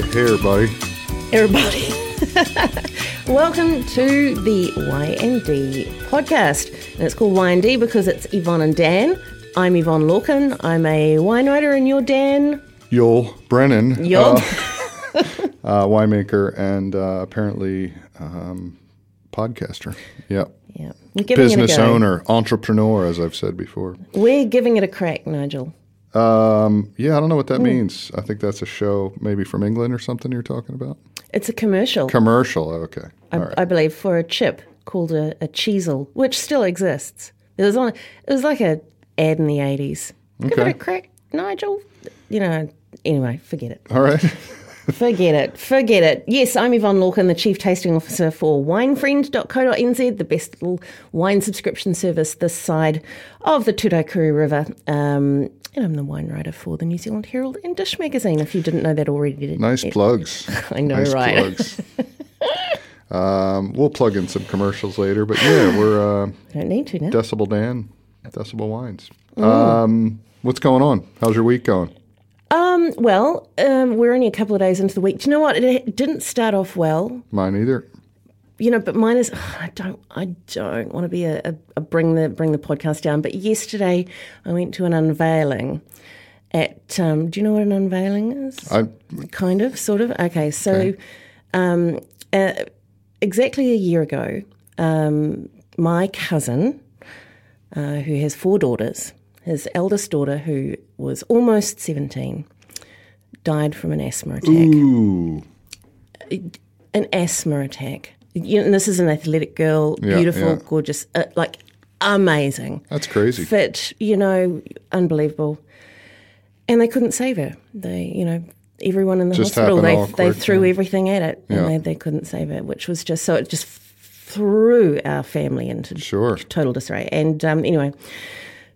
[0.00, 0.68] Hey everybody.
[1.32, 1.88] everybody.
[3.32, 6.68] Welcome to the Y&D podcast.
[6.94, 9.20] And it's called Y&D because it's Yvonne and Dan.
[9.56, 10.56] I'm Yvonne Lorkin.
[10.60, 12.62] I'm a wine writer and you're Dan.
[12.90, 14.36] Yul Brennan, Yul.
[15.14, 15.18] uh,
[15.64, 18.78] uh, winemaker and uh, apparently um,
[19.32, 19.96] podcaster.
[20.28, 20.54] Yep.
[20.74, 20.92] Yeah.
[21.14, 21.92] We're giving Business it a go.
[21.94, 23.96] owner, entrepreneur, as I've said before.
[24.14, 25.74] We're giving it a crack, Nigel.
[26.14, 28.10] Um, yeah, I don't know what that means.
[28.16, 30.98] I think that's a show maybe from England or something you're talking about.
[31.34, 32.70] It's a commercial, Commercial.
[32.70, 33.08] Okay.
[33.32, 33.54] I, right.
[33.58, 37.32] I believe, for a chip called a, a Cheezel, which still exists.
[37.58, 37.88] It was on.
[37.88, 38.80] It was like a
[39.18, 40.12] ad in the 80s.
[40.40, 41.80] Give it a crack, Nigel.
[42.30, 42.68] You know,
[43.04, 43.86] anyway, forget it.
[43.90, 44.24] All right.
[44.92, 45.58] Forget it.
[45.58, 46.24] Forget it.
[46.26, 50.80] Yes, I'm Yvonne Lorkin, the Chief Tasting Officer for winefriend.co.nz, the best little
[51.12, 53.02] wine subscription service this side
[53.42, 54.66] of the Tutaekuri River.
[54.86, 58.54] Um, and I'm the wine writer for the New Zealand Herald and Dish magazine, if
[58.54, 59.58] you didn't know that already.
[59.58, 60.48] nice plugs.
[60.72, 61.04] I know, right.
[61.04, 61.36] nice right?
[61.36, 61.80] plugs.
[63.10, 67.10] um, we'll plug in some commercials later, but yeah, we're uh, Don't need to now.
[67.10, 67.90] Decibel Dan,
[68.24, 69.10] Decibel Wines.
[69.36, 71.06] Um, what's going on?
[71.20, 71.94] How's your week going?
[72.96, 75.18] Um, well, um, we're only a couple of days into the week.
[75.18, 75.56] Do you know what?
[75.56, 77.22] It didn't start off well.
[77.30, 77.86] Mine either.
[78.58, 79.30] you know, but mine is.
[79.60, 80.00] I don't.
[80.10, 83.20] I don't want to be a, a, a bring the bring the podcast down.
[83.22, 84.06] But yesterday,
[84.44, 85.80] I went to an unveiling
[86.52, 86.98] at.
[86.98, 88.70] Um, do you know what an unveiling is?
[88.70, 88.88] I
[89.30, 90.10] kind of, sort of.
[90.18, 90.94] Okay, so
[91.54, 92.00] Um,
[92.32, 92.52] uh,
[93.22, 94.42] exactly a year ago,
[94.76, 96.80] um, my cousin,
[97.74, 102.44] uh, who has four daughters, his eldest daughter, who was almost seventeen,
[103.44, 105.42] died from an asthma attack ooh
[106.94, 108.12] an asthma attack.
[108.34, 110.58] You know, this is an athletic girl, Yeah, beautiful, yeah.
[110.66, 111.56] gorgeous, uh, like
[112.00, 113.44] amazing, that's crazy.
[113.44, 114.62] fit, you know,
[114.92, 115.58] unbelievable.
[116.68, 117.56] And they couldn't save her.
[117.72, 118.44] They, you know,
[118.82, 120.68] everyone in the Just hospital, they, all they threw yeah.
[120.70, 121.66] everything at it and Yeah.
[121.68, 125.98] they, they couldn't save it, which was just so it just threw our family into
[125.98, 126.36] Sure.
[126.36, 127.08] total disarray.
[127.10, 127.92] And um, anyway,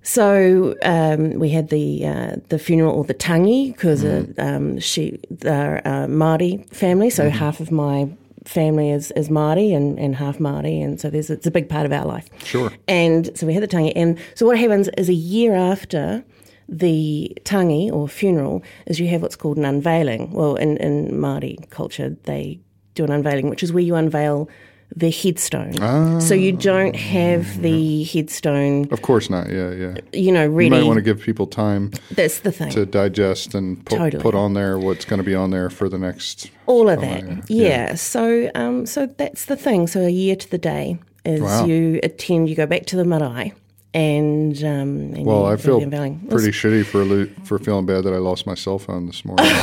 [0.02, 4.40] so um, we had the uh, the funeral or the tangi because Mm-hmm.
[4.40, 8.08] um, she they're uh, Māori family, so half of my
[8.44, 11.86] family is, is Māori and, and half Māori, and so there's it's a big part
[11.86, 12.28] of our life.
[12.44, 12.72] Sure.
[12.88, 16.24] And so we had the tangi, and so what happens is a year after
[16.68, 20.32] the tangi or funeral is you have what's called an unveiling.
[20.32, 22.58] Well, in in Māori culture, they
[22.94, 24.48] do an unveiling, which is where you unveil
[24.94, 26.20] the headstone.
[26.20, 29.48] So you don't have the headstone, Of course not.
[29.50, 29.94] Yeah, yeah.
[30.12, 30.66] you know, ready.
[30.66, 32.70] You might want to give people time That's the thing.
[32.72, 34.22] to digest and put, Totally.
[34.22, 36.50] put on there what's going to be on there for the next.
[36.66, 37.22] all of that.
[37.50, 37.68] yeah.
[37.68, 37.94] Yeah.
[37.94, 39.86] So um so that's the thing.
[39.86, 41.64] So a year to the day is Wow.
[41.66, 43.52] you attend you go back to the marae
[43.94, 46.20] and um and Well, I feel the unveiling.
[46.26, 49.06] It was- pretty shitty for lo- for feeling bad that I lost my cell phone
[49.06, 49.46] this morning.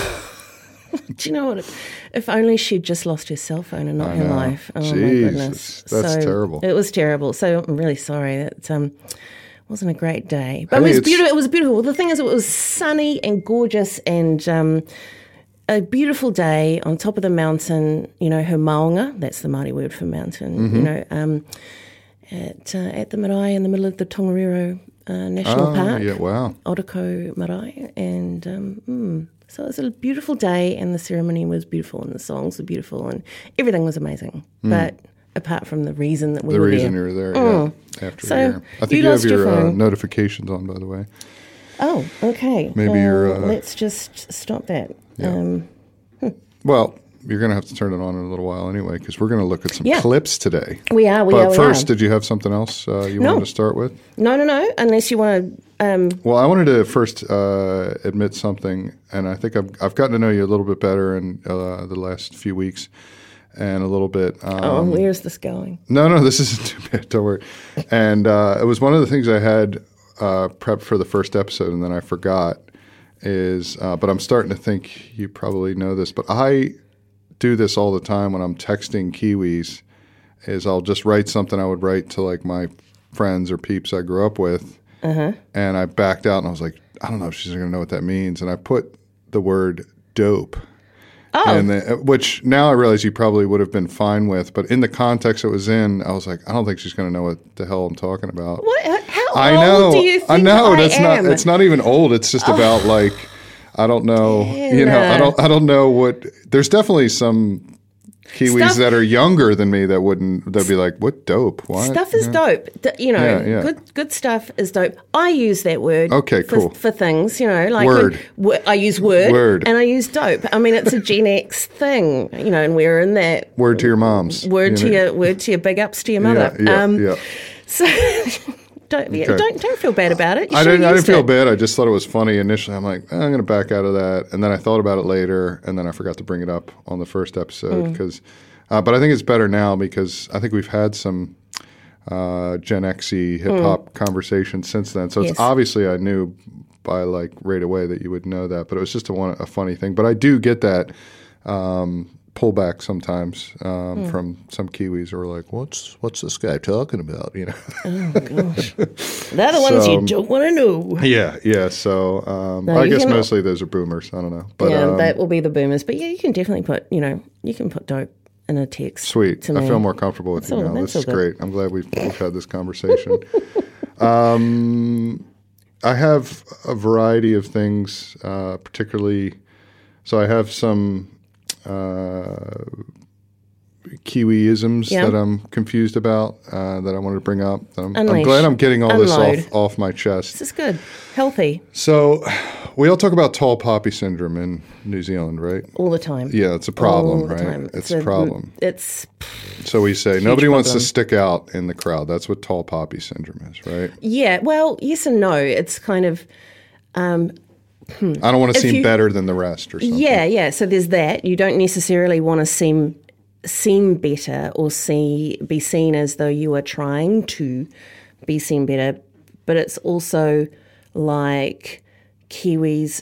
[1.15, 1.57] do you know what
[2.13, 4.71] if only she'd just lost her cell phone and not her life.
[4.75, 5.83] Oh my goodness.
[5.83, 6.59] that's So terrible.
[6.63, 7.33] It was terrible.
[7.33, 8.91] So I'm really sorry that um
[9.69, 10.67] wasn't a great day.
[10.69, 11.29] But Hey, it was beautiful.
[11.29, 11.81] It was beautiful.
[11.81, 14.83] The thing is, it was sunny and gorgeous and um,
[15.69, 18.11] a beautiful day on top of the mountain.
[18.19, 19.17] You know, her maunga.
[19.19, 20.57] That's the Māori word for mountain.
[20.57, 20.75] Mm-hmm.
[20.75, 21.45] You know, um,
[22.31, 26.03] at uh, at the marae in the middle of the Tongariro uh, National oh, Park.
[26.03, 26.13] yeah.
[26.13, 26.55] Wow.
[26.65, 31.65] Otukou Marae, and um, mm, so it was a beautiful day, and the ceremony was
[31.65, 33.21] beautiful, and the songs were beautiful, and
[33.57, 34.45] everything was amazing.
[34.63, 34.97] But
[35.35, 36.53] apart from the reason that we Hmm.
[36.53, 37.35] The were reason there, you were there.
[37.35, 38.07] Yeah.
[38.07, 38.47] After So, a.
[38.81, 41.05] I think you you, have your your uh, notifications on, by the way.
[41.81, 44.95] oh, okay, Maybe you're, uh, let's just stop that.
[45.21, 45.67] Um,
[46.63, 49.19] Well, you're going to have to turn it on in a little while anyway, because
[49.19, 50.01] we're going to look at some Yeah.
[50.01, 50.79] clips today.
[50.91, 51.87] we are, we but are, we first, are.
[51.93, 53.33] did you have something else uh, you No.
[53.33, 53.91] wanted to start with?
[54.17, 54.69] no, no, no.
[54.77, 59.35] Unless you want to, um, Well, I wanted to first uh, admit something, and I
[59.35, 62.35] think I've, I've gotten to know you a little bit better in uh, the last
[62.35, 62.89] few weeks,
[63.57, 64.37] and a little bit.
[64.43, 65.79] Um, oh, where's this going?
[65.89, 67.09] No, no, this isn't too bad.
[67.09, 67.41] Don't worry.
[67.91, 69.77] And uh, it was one of the things I had
[70.21, 72.57] uh, prepped for the first episode, and then I forgot.
[73.21, 76.75] Is uh, but I'm starting to think you probably know this, but I
[77.39, 79.81] do this all the time when I'm texting Kiwis.
[80.45, 82.67] Is I'll just write something I would write to like my
[83.11, 85.33] friends or peeps I grew up with, uh-huh.
[85.53, 87.71] and I backed out and I was like, I don't know if she's going to
[87.71, 88.95] know what that means, and I put
[89.31, 90.57] the word dope.
[91.33, 94.53] Oh, And the, uh, which now I realize you probably would have been fine with,
[94.53, 97.07] but in the context it was in, I was like, I don't think she's going
[97.07, 98.63] to know what the hell I'm talking about.
[98.63, 99.03] what?
[99.03, 100.73] How I old know, do you think I know.
[100.73, 101.25] I That's am?
[101.25, 101.31] not.
[101.31, 102.13] It's not even old.
[102.13, 102.55] It's just oh.
[102.55, 103.13] about like,
[103.75, 104.43] I don't know.
[104.53, 105.39] You know, I don't.
[105.39, 106.25] I don't know what.
[106.49, 107.77] There's definitely some
[108.35, 110.51] Kiwis Stuff- that are younger than me that wouldn't.
[110.53, 111.61] They'd be like, "What dope?
[111.67, 112.67] What?" Stuff is dope.
[112.81, 113.61] D- You know, Yeah, yeah.
[113.63, 114.95] good good stuff is dope.
[115.15, 116.11] I use that word.
[116.11, 116.69] Okay, for, cool.
[116.71, 118.19] For things, you know, like Word.
[118.35, 119.63] when- I use word, Word.
[119.67, 120.45] and I use dope.
[120.53, 123.87] I mean, it's a Gen X thing, you know, and we're in that Word to
[123.87, 124.45] your moms.
[124.47, 124.91] word to know?
[124.91, 126.55] your word to your big ups to your mother.
[126.59, 127.15] Yeah, yeah, um, yeah.
[127.65, 127.85] So
[128.89, 129.25] don't, Okay.
[129.25, 130.51] don't don't feel bad about it.
[130.51, 130.83] You I didn't.
[130.83, 131.27] I didn't feel it.
[131.27, 131.47] bad.
[131.47, 132.75] I just thought it was funny initially.
[132.75, 134.97] I'm like, "Eh, I'm going to back out of that, and then I thought about
[134.97, 137.91] it later, and then I forgot to bring it up on the first episode Mm.
[137.91, 138.21] because.
[138.71, 141.35] Uh, but I think it's better now because I think we've had some
[142.07, 145.09] uh, Gen Xy hip hop conversation since then.
[145.09, 145.35] So it's Mm.
[145.35, 145.39] Yes.
[145.39, 146.35] obviously I knew
[146.83, 149.35] by like right away that you would know that, but it was just a one
[149.39, 149.93] a funny thing.
[149.95, 150.91] But I do get that
[151.45, 152.09] um,
[152.39, 153.69] pullback sometimes um,
[154.05, 154.11] Mm.
[154.11, 157.53] from some Kiwis who are like, "What's what's this guy talking about?" You know.
[157.83, 160.97] They're the ones So- you don't want to know.
[161.01, 161.69] Yeah, yeah.
[161.69, 164.09] So um, No, I guess can- mostly those are boomers.
[164.13, 165.83] I don't know, but yeah, um, that will be the boomers.
[165.83, 168.11] But yeah, you can definitely put, you know, you can put dope
[168.47, 169.07] in a text.
[169.07, 169.49] sweet.
[169.49, 170.81] I feel more comfortable with That's you all- now.
[170.81, 171.13] This is good.
[171.13, 171.35] great.
[171.39, 173.19] I'm glad we've, we've had this conversation.
[173.99, 175.23] um,
[175.83, 179.35] I have a variety of things, uh, particularly.
[180.03, 181.09] So I have some
[184.05, 185.05] Kiwiisms Yeah.
[185.05, 187.61] that I'm confused about uh, that I wanted to bring up.
[187.77, 189.37] I'm, I'm glad I'm getting all Unload.
[189.37, 190.33] this off, off my chest.
[190.33, 190.77] This is good,
[191.15, 192.23] healthy So
[192.75, 195.63] we all talk about tall poppy syndrome in New Zealand, right?
[195.75, 196.29] all the time.
[196.33, 197.43] Yeah, it's a problem, all the right?
[197.43, 197.69] time.
[197.73, 198.51] It's, a problem.
[198.61, 199.07] It's
[199.63, 202.07] So we say nobody wants to stick out in the crowd.
[202.07, 203.91] That's what tall poppy syndrome is, right?
[204.01, 204.39] yeah.
[204.41, 205.33] Well, yes and no.
[205.33, 206.27] It's kind of
[207.99, 208.13] Hmm.
[208.23, 209.97] I don't want to seem you- better than the rest or something.
[209.97, 210.49] yeah, yeah.
[210.51, 211.25] So there's that.
[211.25, 212.95] You don't necessarily want to seem
[213.45, 217.67] seem better or see be seen as though you are trying to
[218.25, 218.99] be seen better,
[219.45, 220.45] but it's also
[220.93, 221.81] like
[222.29, 223.01] Kiwis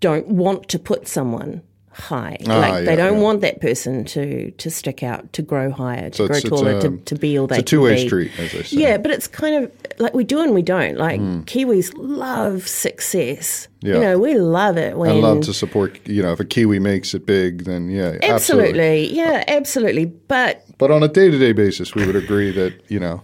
[0.00, 1.62] don't want to put someone
[1.96, 2.36] high.
[2.40, 3.22] like Ah, yeah, they don't yeah.
[3.22, 6.50] want that person to to stick out, to grow higher, to So grow it's- it's
[6.62, 8.76] taller, to, to be all they It's a two way street, as they say.
[8.76, 10.96] Yeah, but it's kind of like we do and we don't.
[10.98, 13.68] Like Kiwis love success.
[13.80, 13.94] Yeah.
[13.94, 15.98] You know, we love it when I love to support.
[16.08, 18.30] You know, if a kiwi makes it big, then yeah, absolutely.
[19.04, 20.04] absolutely, yeah, absolutely.
[20.06, 23.22] But But on a day to day basis, we would agree that you know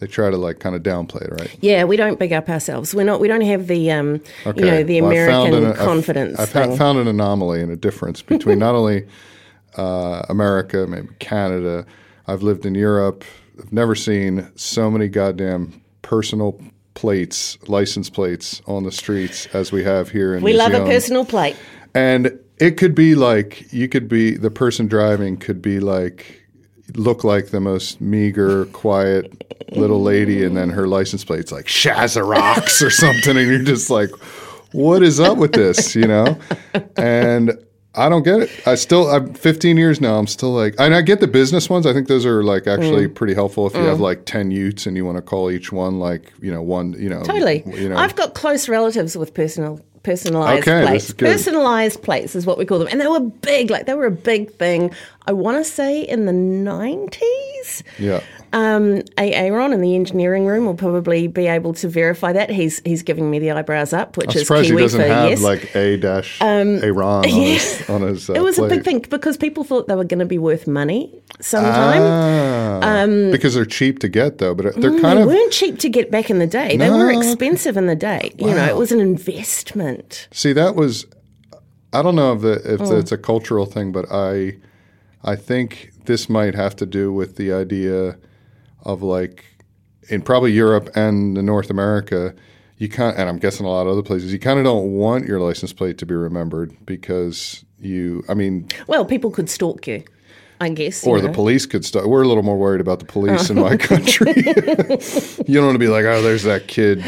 [0.00, 1.56] they try to like kind of downplay it, right?
[1.60, 2.94] yeah, we don't big up ourselves.
[2.94, 3.20] We're not.
[3.20, 4.60] We don't have the um, Okay.
[4.60, 6.76] you know, the Well, I American an- I've- confidence I've, thing.
[6.76, 9.06] found an anomaly and a difference between not only
[9.76, 11.86] uh, America, maybe Canada.
[12.26, 13.24] I've lived in Europe.
[13.58, 16.60] I've never seen so many goddamn personal
[16.94, 20.88] plates, license plates on the streets as we have here in we New love Zealand.
[20.90, 21.56] a personal plate.
[21.94, 26.43] And it could be like you could be the person driving could be like
[26.94, 29.42] look like the most meager, quiet
[29.76, 34.10] little lady, and then her license plate's like Shazarox or something, and you're just like,
[34.72, 35.94] what is up with this?
[35.96, 36.38] You know?
[36.96, 37.52] And
[37.94, 38.50] I don't get it.
[38.66, 40.18] I still, I'm 15 years now.
[40.18, 41.86] I'm still like, and I get the business ones.
[41.86, 43.14] I think those are like actually Mm.
[43.14, 46.00] pretty helpful if you have like 10 utes and you want to call each one
[46.00, 47.62] like, you know, one, you know, Totally.
[47.66, 51.12] You know, I've got close relatives with personal personalized Okay, plates.
[51.12, 53.70] Personalized plates is what we call them, and they were big.
[53.70, 54.92] Like they were a big thing.
[55.26, 57.82] I want to say in the nineties.
[57.98, 58.22] yeah.
[58.54, 62.50] Um, Aaron in the engineering room will probably be able to verify that.
[62.50, 65.28] He's he's giving me the eyebrows up, which I'm is Kiwi he doesn't for have
[65.30, 65.42] yes.
[65.42, 68.30] like a dash Iran on his on his.
[68.30, 70.68] Uh, it was a big thing because people thought they were going to be worth
[70.68, 72.00] money sometime.
[72.02, 75.88] Ah, because they're cheap to get though, but they're kind they of weren't cheap to
[75.88, 76.76] get back in the day.
[76.76, 78.32] They were expensive in the day.
[78.38, 80.28] You know, it was an investment.
[80.32, 81.06] see that was.
[81.92, 83.00] I don't know if the, if Mm.
[83.00, 84.56] it's a cultural thing, but I,
[85.22, 88.16] I think this might have to do with the idea
[88.84, 89.44] of like
[90.08, 92.34] in probably Europe and North America,
[92.78, 95.26] you can't, and I'm guessing a lot of other places, you kind of don't want
[95.26, 100.04] your license plate to be remembered because you, I mean, Well, people could stalk you,
[100.64, 101.06] I guess.
[101.06, 101.34] or you the know.
[101.34, 102.08] police could start.
[102.08, 103.62] We're a little more worried about the police in Oh.
[103.68, 104.32] my country.
[105.46, 106.98] you don't want to be like, oh, there's that kid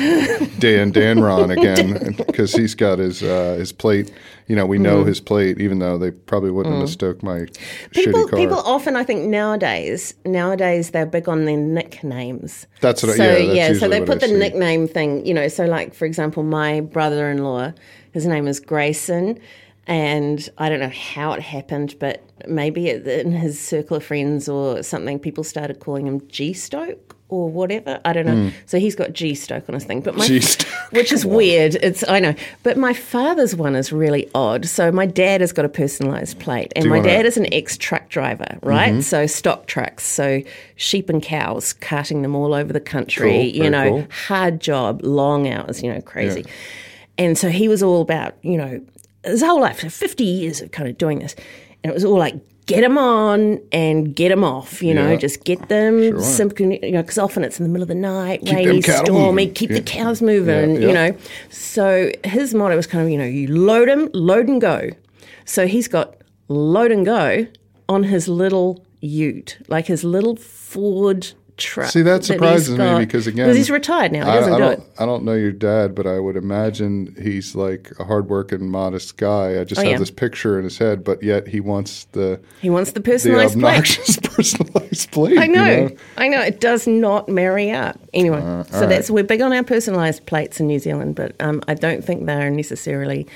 [0.58, 4.12] Dan Danron again, because he's got his uh, his plate.
[4.48, 7.90] You know, we know his plate, even though they probably wouldn't have mistook my Mm.
[7.92, 8.38] People, shitty car.
[8.38, 12.66] people often, I think nowadays, nowadays they're big on their nicknames.
[12.80, 14.36] That's what I- So yeah, that's so they put I the see.
[14.38, 15.26] nickname thing.
[15.26, 17.72] You know, so like for example, my brother-in-law,
[18.12, 19.38] his name is Grayson,
[19.86, 24.82] and I don't know how it happened, but maybe in his circle of friends or
[24.82, 28.00] something, people started calling him G Stoke or whatever.
[28.04, 28.50] I don't know.
[28.66, 30.26] So he's got G Stoke on his thing, but my.
[30.90, 31.76] Which is weird.
[31.76, 34.66] It's I know, but my father's one is really odd.
[34.66, 38.08] So my dad has got a personalised plate, and my dad is an ex truck
[38.08, 38.92] driver, right?
[38.92, 39.00] Mm-hmm.
[39.00, 40.42] So stock trucks, so
[40.76, 43.30] sheep and cows, carting them all over the country.
[43.30, 44.06] Cool, you very know, cool.
[44.26, 45.82] hard job, long hours.
[45.82, 46.44] You know, crazy.
[47.18, 48.80] And so he was all about you know
[49.26, 51.34] his whole life, so fifty years of kind of doing this,
[51.84, 52.34] and it was all like
[52.66, 54.82] get them on and get them off.
[54.82, 55.16] You know, Yeah.
[55.16, 56.66] just get them simple.
[56.72, 59.46] You know, because often it's in the middle of the night, them rainy, stormy.
[59.48, 59.76] Keep Yeah.
[59.76, 60.74] the cows moving.
[60.74, 61.16] Yeah, You know,
[61.50, 64.90] so his motto was kind of you know you load them, load and go.
[65.44, 66.16] So he's got
[66.48, 67.46] load and go
[67.88, 71.28] on his little Ute, like his little Ford
[71.58, 74.56] See, that surprises me got- because, again, because he's retired now, he I, doesn't I
[74.56, 74.82] do don't, it.
[74.98, 79.58] I don't know your dad, but I would imagine he's like a hardworking, modest guy.
[79.60, 79.98] I just Oh, have yeah.
[79.98, 83.52] this picture in his head, but yet he wants the He wants the the personalised
[83.52, 83.64] plate.
[83.64, 85.38] obnoxious personalized plate.
[85.38, 86.40] I you know, I know.
[86.42, 87.98] It does not marry up.
[88.12, 91.62] Anyway, Uh, so that's we're big on our personalised plates in New Zealand, but um,
[91.68, 93.26] I don't think they're necessarily.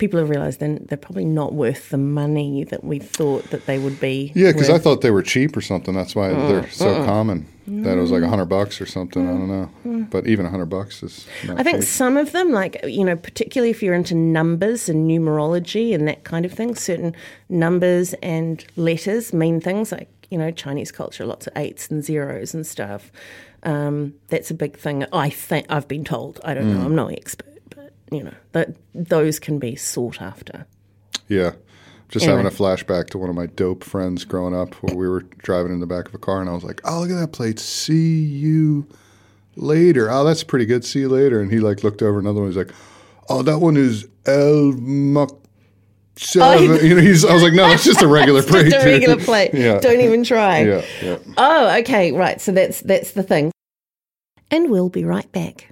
[0.00, 3.78] People have realised then they're probably not worth the money that we thought that they
[3.78, 4.32] would be.
[4.34, 5.94] Yeah, because I thought they were cheap or something.
[5.94, 7.46] That's why they're Mm, so common.
[7.68, 9.22] That it was like a hundred bucks or something.
[9.22, 11.26] I don't know, but even a hundred bucks is.
[11.46, 11.60] Not Mm.
[11.60, 11.88] I think cheap.
[11.88, 16.24] some of them, like you know, particularly if you're into numbers and numerology and that
[16.24, 17.14] kind of thing, certain
[17.48, 19.92] numbers and letters mean things.
[19.92, 23.12] Like you know, Chinese culture, lots of eights and zeros and stuff.
[23.62, 25.04] Um, that's a big thing.
[25.12, 26.40] I think I've been told.
[26.44, 26.78] I don't Mm.
[26.78, 26.84] know.
[26.86, 27.49] I'm no expert, but
[28.10, 30.66] you know, that those can be sought after.
[31.28, 31.52] Yeah.
[32.08, 32.42] Just Anyway.
[32.42, 35.72] having a flashback to one of my dope friends growing up where we were driving
[35.72, 37.60] in the back of a car and I was like, oh, look at that plate.
[37.60, 38.88] See you
[39.54, 40.10] later.
[40.10, 40.84] Oh, that's pretty good.
[40.84, 41.40] See you later.
[41.40, 42.48] And he like looked over another one.
[42.48, 42.72] He's like,
[43.28, 45.30] oh, that one is El Muck.
[45.32, 45.36] Oh,
[46.16, 46.62] Seven.
[46.86, 48.66] you know, he's, I was like, no, that's just a regular plate.
[48.66, 49.50] Oh, Just a regular plate.
[49.54, 49.78] yeah.
[49.78, 50.62] Don't even try.
[50.64, 50.84] yeah.
[51.00, 51.18] Yeah.
[51.38, 52.40] Oh, okay, right.
[52.40, 53.52] So that's that's the thing.
[54.50, 55.69] And we'll be right back.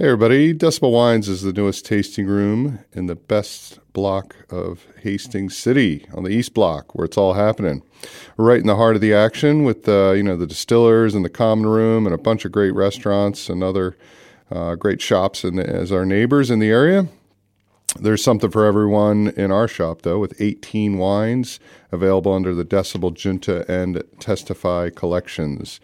[0.00, 0.54] Hey, everybody.
[0.54, 6.22] Decibel Wines is the newest tasting room in the best block of Hastings City on
[6.22, 7.82] the East Block, where it's all happening.
[8.36, 11.24] We're right in the heart of the action with uh, you know the distillers and
[11.24, 13.96] the common room and a bunch of great restaurants and other
[14.52, 17.08] uh, great shops and as our neighbors in the area.
[17.98, 21.58] There's something for everyone in our shop, though, with 18 wines
[21.90, 25.80] available under the Decibel Junta and Testify collections.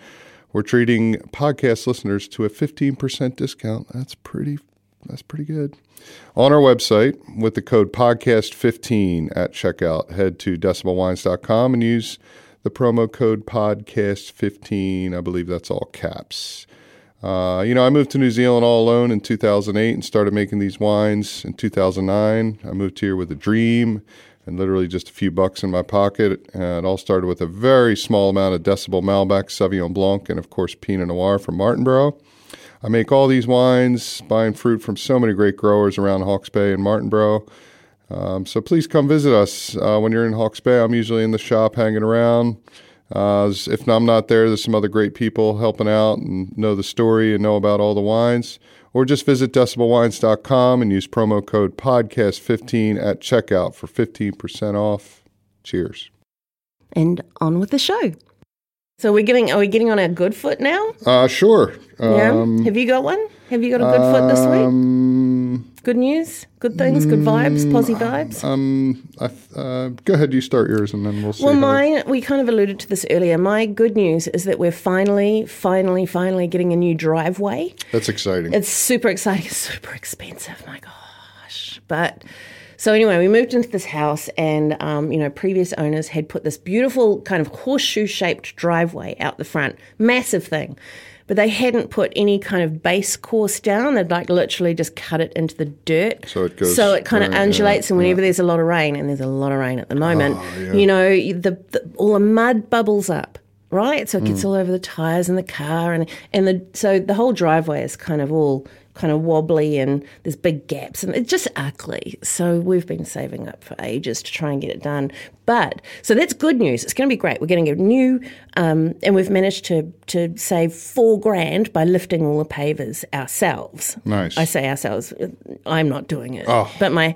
[0.54, 3.88] We're treating podcast listeners to a 15% discount.
[3.92, 4.61] That's pretty
[5.04, 5.76] that's pretty good.
[6.37, 12.20] On our website with the code podcast15 at checkout, head to decibelwines.com and use
[12.62, 15.18] the promo code podcast15.
[15.18, 16.68] I believe that's all caps.
[17.20, 20.61] Uh, you know, I moved to New Zealand all alone in 2008 and started making
[20.61, 22.61] these wines in 2009.
[22.64, 24.02] I moved here with a dream
[24.47, 26.49] and literally just a few bucks in my pocket.
[26.53, 30.39] And it all started with a very small amount of Decibel Malbec, Sauvignon Blanc, and
[30.39, 32.19] of course Pinot Noir from Martinborough.
[32.83, 36.73] I make all these wines, buying fruit from so many great growers around Hawke's Bay
[36.73, 37.49] and Martinborough.
[38.11, 40.79] Um, so please come visit us uh, when you're in Hawke's Bay.
[40.79, 42.59] I'm usually in the shop hanging around.
[43.11, 46.83] Uh, if I'm not there, there's some other great people helping out and know the
[46.83, 48.59] story and know about all the wines.
[48.95, 55.25] Or just visit decibelwines.com and use promo code podcast15 at checkout for 15% off.
[55.65, 56.11] Cheers.
[56.93, 58.13] And on with the show.
[58.99, 60.93] So we're getting are we getting on our good foot now?
[61.05, 61.75] Uh, sure.
[61.99, 62.31] Yeah.
[62.33, 63.25] Um, Have you got one?
[63.51, 64.67] Have you got a good foot this week?
[64.67, 68.43] um, Good news, good things, good vibes, posy vibes.
[68.43, 71.45] um, I, th- uh, go ahead, you start yours and then we'll see.
[71.45, 73.37] Well, mine, we kind of alluded to this earlier.
[73.37, 77.75] My good news is that we're finally, finally, finally getting a new driveway.
[77.93, 78.55] That's exciting.
[78.55, 79.45] It's super exciting.
[79.45, 80.67] It's super expensive.
[80.67, 81.83] My gosh.
[81.87, 82.25] But
[82.85, 86.45] so anyway, we moved into this house, and um, you know, previous owners had put
[86.45, 90.76] this beautiful kind of horseshoe-shaped driveway out the front, massive thing.
[91.26, 93.95] But they hadn't put any kind of base course down.
[93.95, 96.29] They'd like literally just cut it into the dirt.
[96.29, 98.61] So it goes- So it kind of right, yeah, undulates, and whenever there's a lot
[98.61, 101.57] of rain, and there's a lot of rain at the moment, Oh, you know, the,
[101.71, 103.38] the all the mud bubbles up
[103.71, 104.09] right?
[104.09, 104.26] So it Mm.
[104.29, 107.83] gets all over the tires and the car, and and the so the whole driveway
[107.83, 112.17] is kind of all kind of wobbly, and there's big gaps, and it's just ugly.
[112.23, 115.11] So we've been saving up for ages to try and get it done.
[115.47, 116.85] But so that's good news.
[116.85, 117.41] It's going to be great.
[117.41, 118.21] We're getting a new,
[118.57, 123.97] um, and we've managed to to save four grand by lifting all the pavers ourselves.
[124.05, 124.39] Nice.
[124.39, 125.13] I say ourselves.
[125.67, 126.71] I'm not doing it, Oh.
[126.79, 127.15] but my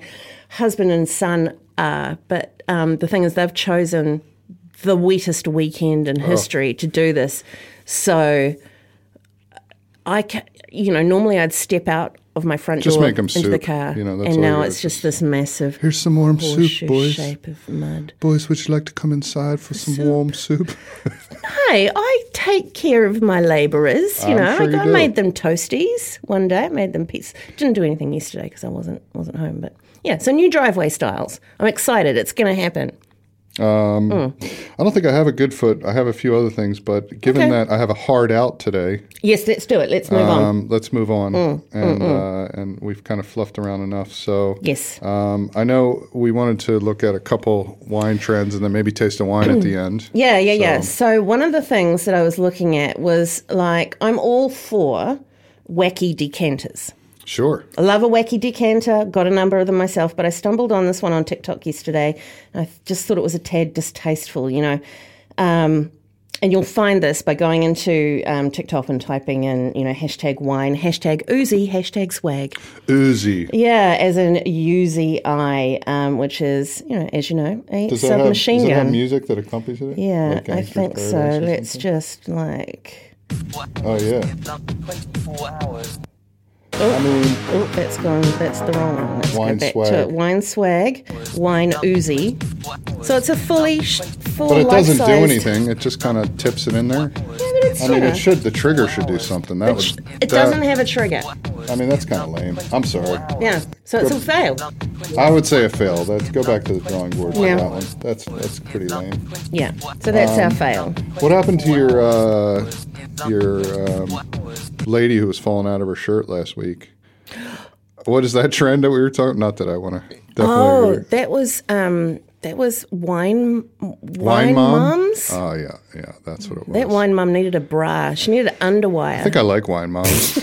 [0.50, 2.18] husband and son are.
[2.28, 4.20] But um, the thing is, they've chosen
[4.82, 6.10] the wettest weekend Oh.
[6.10, 7.44] in history to do this.
[7.84, 8.54] So
[10.06, 13.58] I, ca- you know, normally I'd step out of my front Just door into the
[13.58, 17.14] car, You know, that's and now it's just this massive Here's some warm soup, boys.
[17.14, 18.12] shape of mud.
[18.20, 20.70] Boys, would you like to come inside for some warm soup?
[21.68, 24.22] Hey, I take care of my labourers.
[24.24, 26.64] You I'm know, sure I, you I made them toasties one day.
[26.64, 27.34] I made them pizza.
[27.58, 29.60] Didn't do anything yesterday because I wasn't wasn't home.
[29.60, 31.40] But yeah, so new driveway styles.
[31.60, 32.16] I'm excited.
[32.16, 32.92] It's going to happen.
[33.60, 34.12] Um,
[34.78, 35.84] I don't think I have a good foot.
[35.84, 37.50] I have a few other things, but given Okay.
[37.50, 39.90] that I have a hard out today, Yes, let's do it.
[39.90, 40.44] Let's move on.
[40.44, 41.32] um, let's move on.
[41.32, 44.12] Mm, and uh, and we've kind of fluffed around enough.
[44.12, 45.00] So Yes.
[45.02, 48.92] um, I know we wanted to look at a couple wine trends and then maybe
[48.92, 50.08] taste a wine at the end.
[50.14, 50.80] Yeah, yeah, yeah.
[50.80, 54.48] So- So one of the things that I was looking at was like I'm all
[54.50, 55.18] for
[55.70, 56.92] wacky decanters.
[57.28, 57.62] Sure.
[57.76, 60.86] I love a wacky decanter, got a number of them myself, but I stumbled on
[60.86, 62.18] this one on TikTok yesterday.
[62.54, 64.80] And I just thought it was a tad distasteful, you know.
[65.36, 65.92] Um,
[66.40, 70.40] and you'll find this by going into um, TikTok and typing in, you know, hashtag
[70.40, 72.54] wine, hashtag Uzi, hashtag swag.
[72.86, 73.50] Uzi.
[73.52, 78.00] Yeah, as in Uzi I, um, which is, you know, as you know, a Does
[78.00, 79.98] that, have, submachine does it have music that accompanies it?
[79.98, 81.12] yeah, Like I think so.
[81.12, 83.16] Paradise Let's just like.
[83.84, 84.22] Oh yeah.
[86.78, 86.94] 24 hours.
[86.94, 88.22] I mean, Oh, that's gone.
[88.38, 89.16] That's the wrong one.
[89.20, 89.88] Let's Wine go back swag.
[89.90, 90.10] to it.
[90.10, 93.04] Wine swag, wine Uzi.
[93.04, 95.70] So it's a fully sh- full but it doesn't do life-sized- anything.
[95.70, 97.10] It just kind of tips it in there.
[97.14, 98.38] Yeah, but it's, I mean, it should.
[98.42, 99.58] The trigger should do something.
[99.60, 100.20] That it, would.
[100.20, 101.20] that- doesn't have a trigger.
[101.70, 102.58] I mean, that's kind of lame.
[102.72, 103.18] I'm sorry.
[103.40, 104.56] Yeah, so it's a fail.
[105.18, 106.04] I would say a fail.
[106.04, 107.56] Let's go back to the drawing board for Yeah.
[107.56, 107.84] that one.
[108.00, 109.28] That's that's pretty lame.
[109.50, 110.90] Yeah, so that's Um, our fail.
[111.20, 112.70] What happened to your uh,
[113.28, 113.60] your
[114.02, 114.20] um,
[114.86, 116.67] lady who was falling out of her shirt last week?
[118.04, 119.38] What is that trend that we were talking?
[119.38, 120.16] Not that I want to.
[120.38, 121.04] Oh, agree.
[121.10, 124.72] that was um, that was wine wine, wine mom.
[125.00, 125.30] mums.
[125.32, 126.74] Oh yeah, yeah, that's what it was.
[126.74, 128.14] that wine mom needed a bra.
[128.14, 129.18] She needed an underwire.
[129.18, 130.34] I think I like wine moms.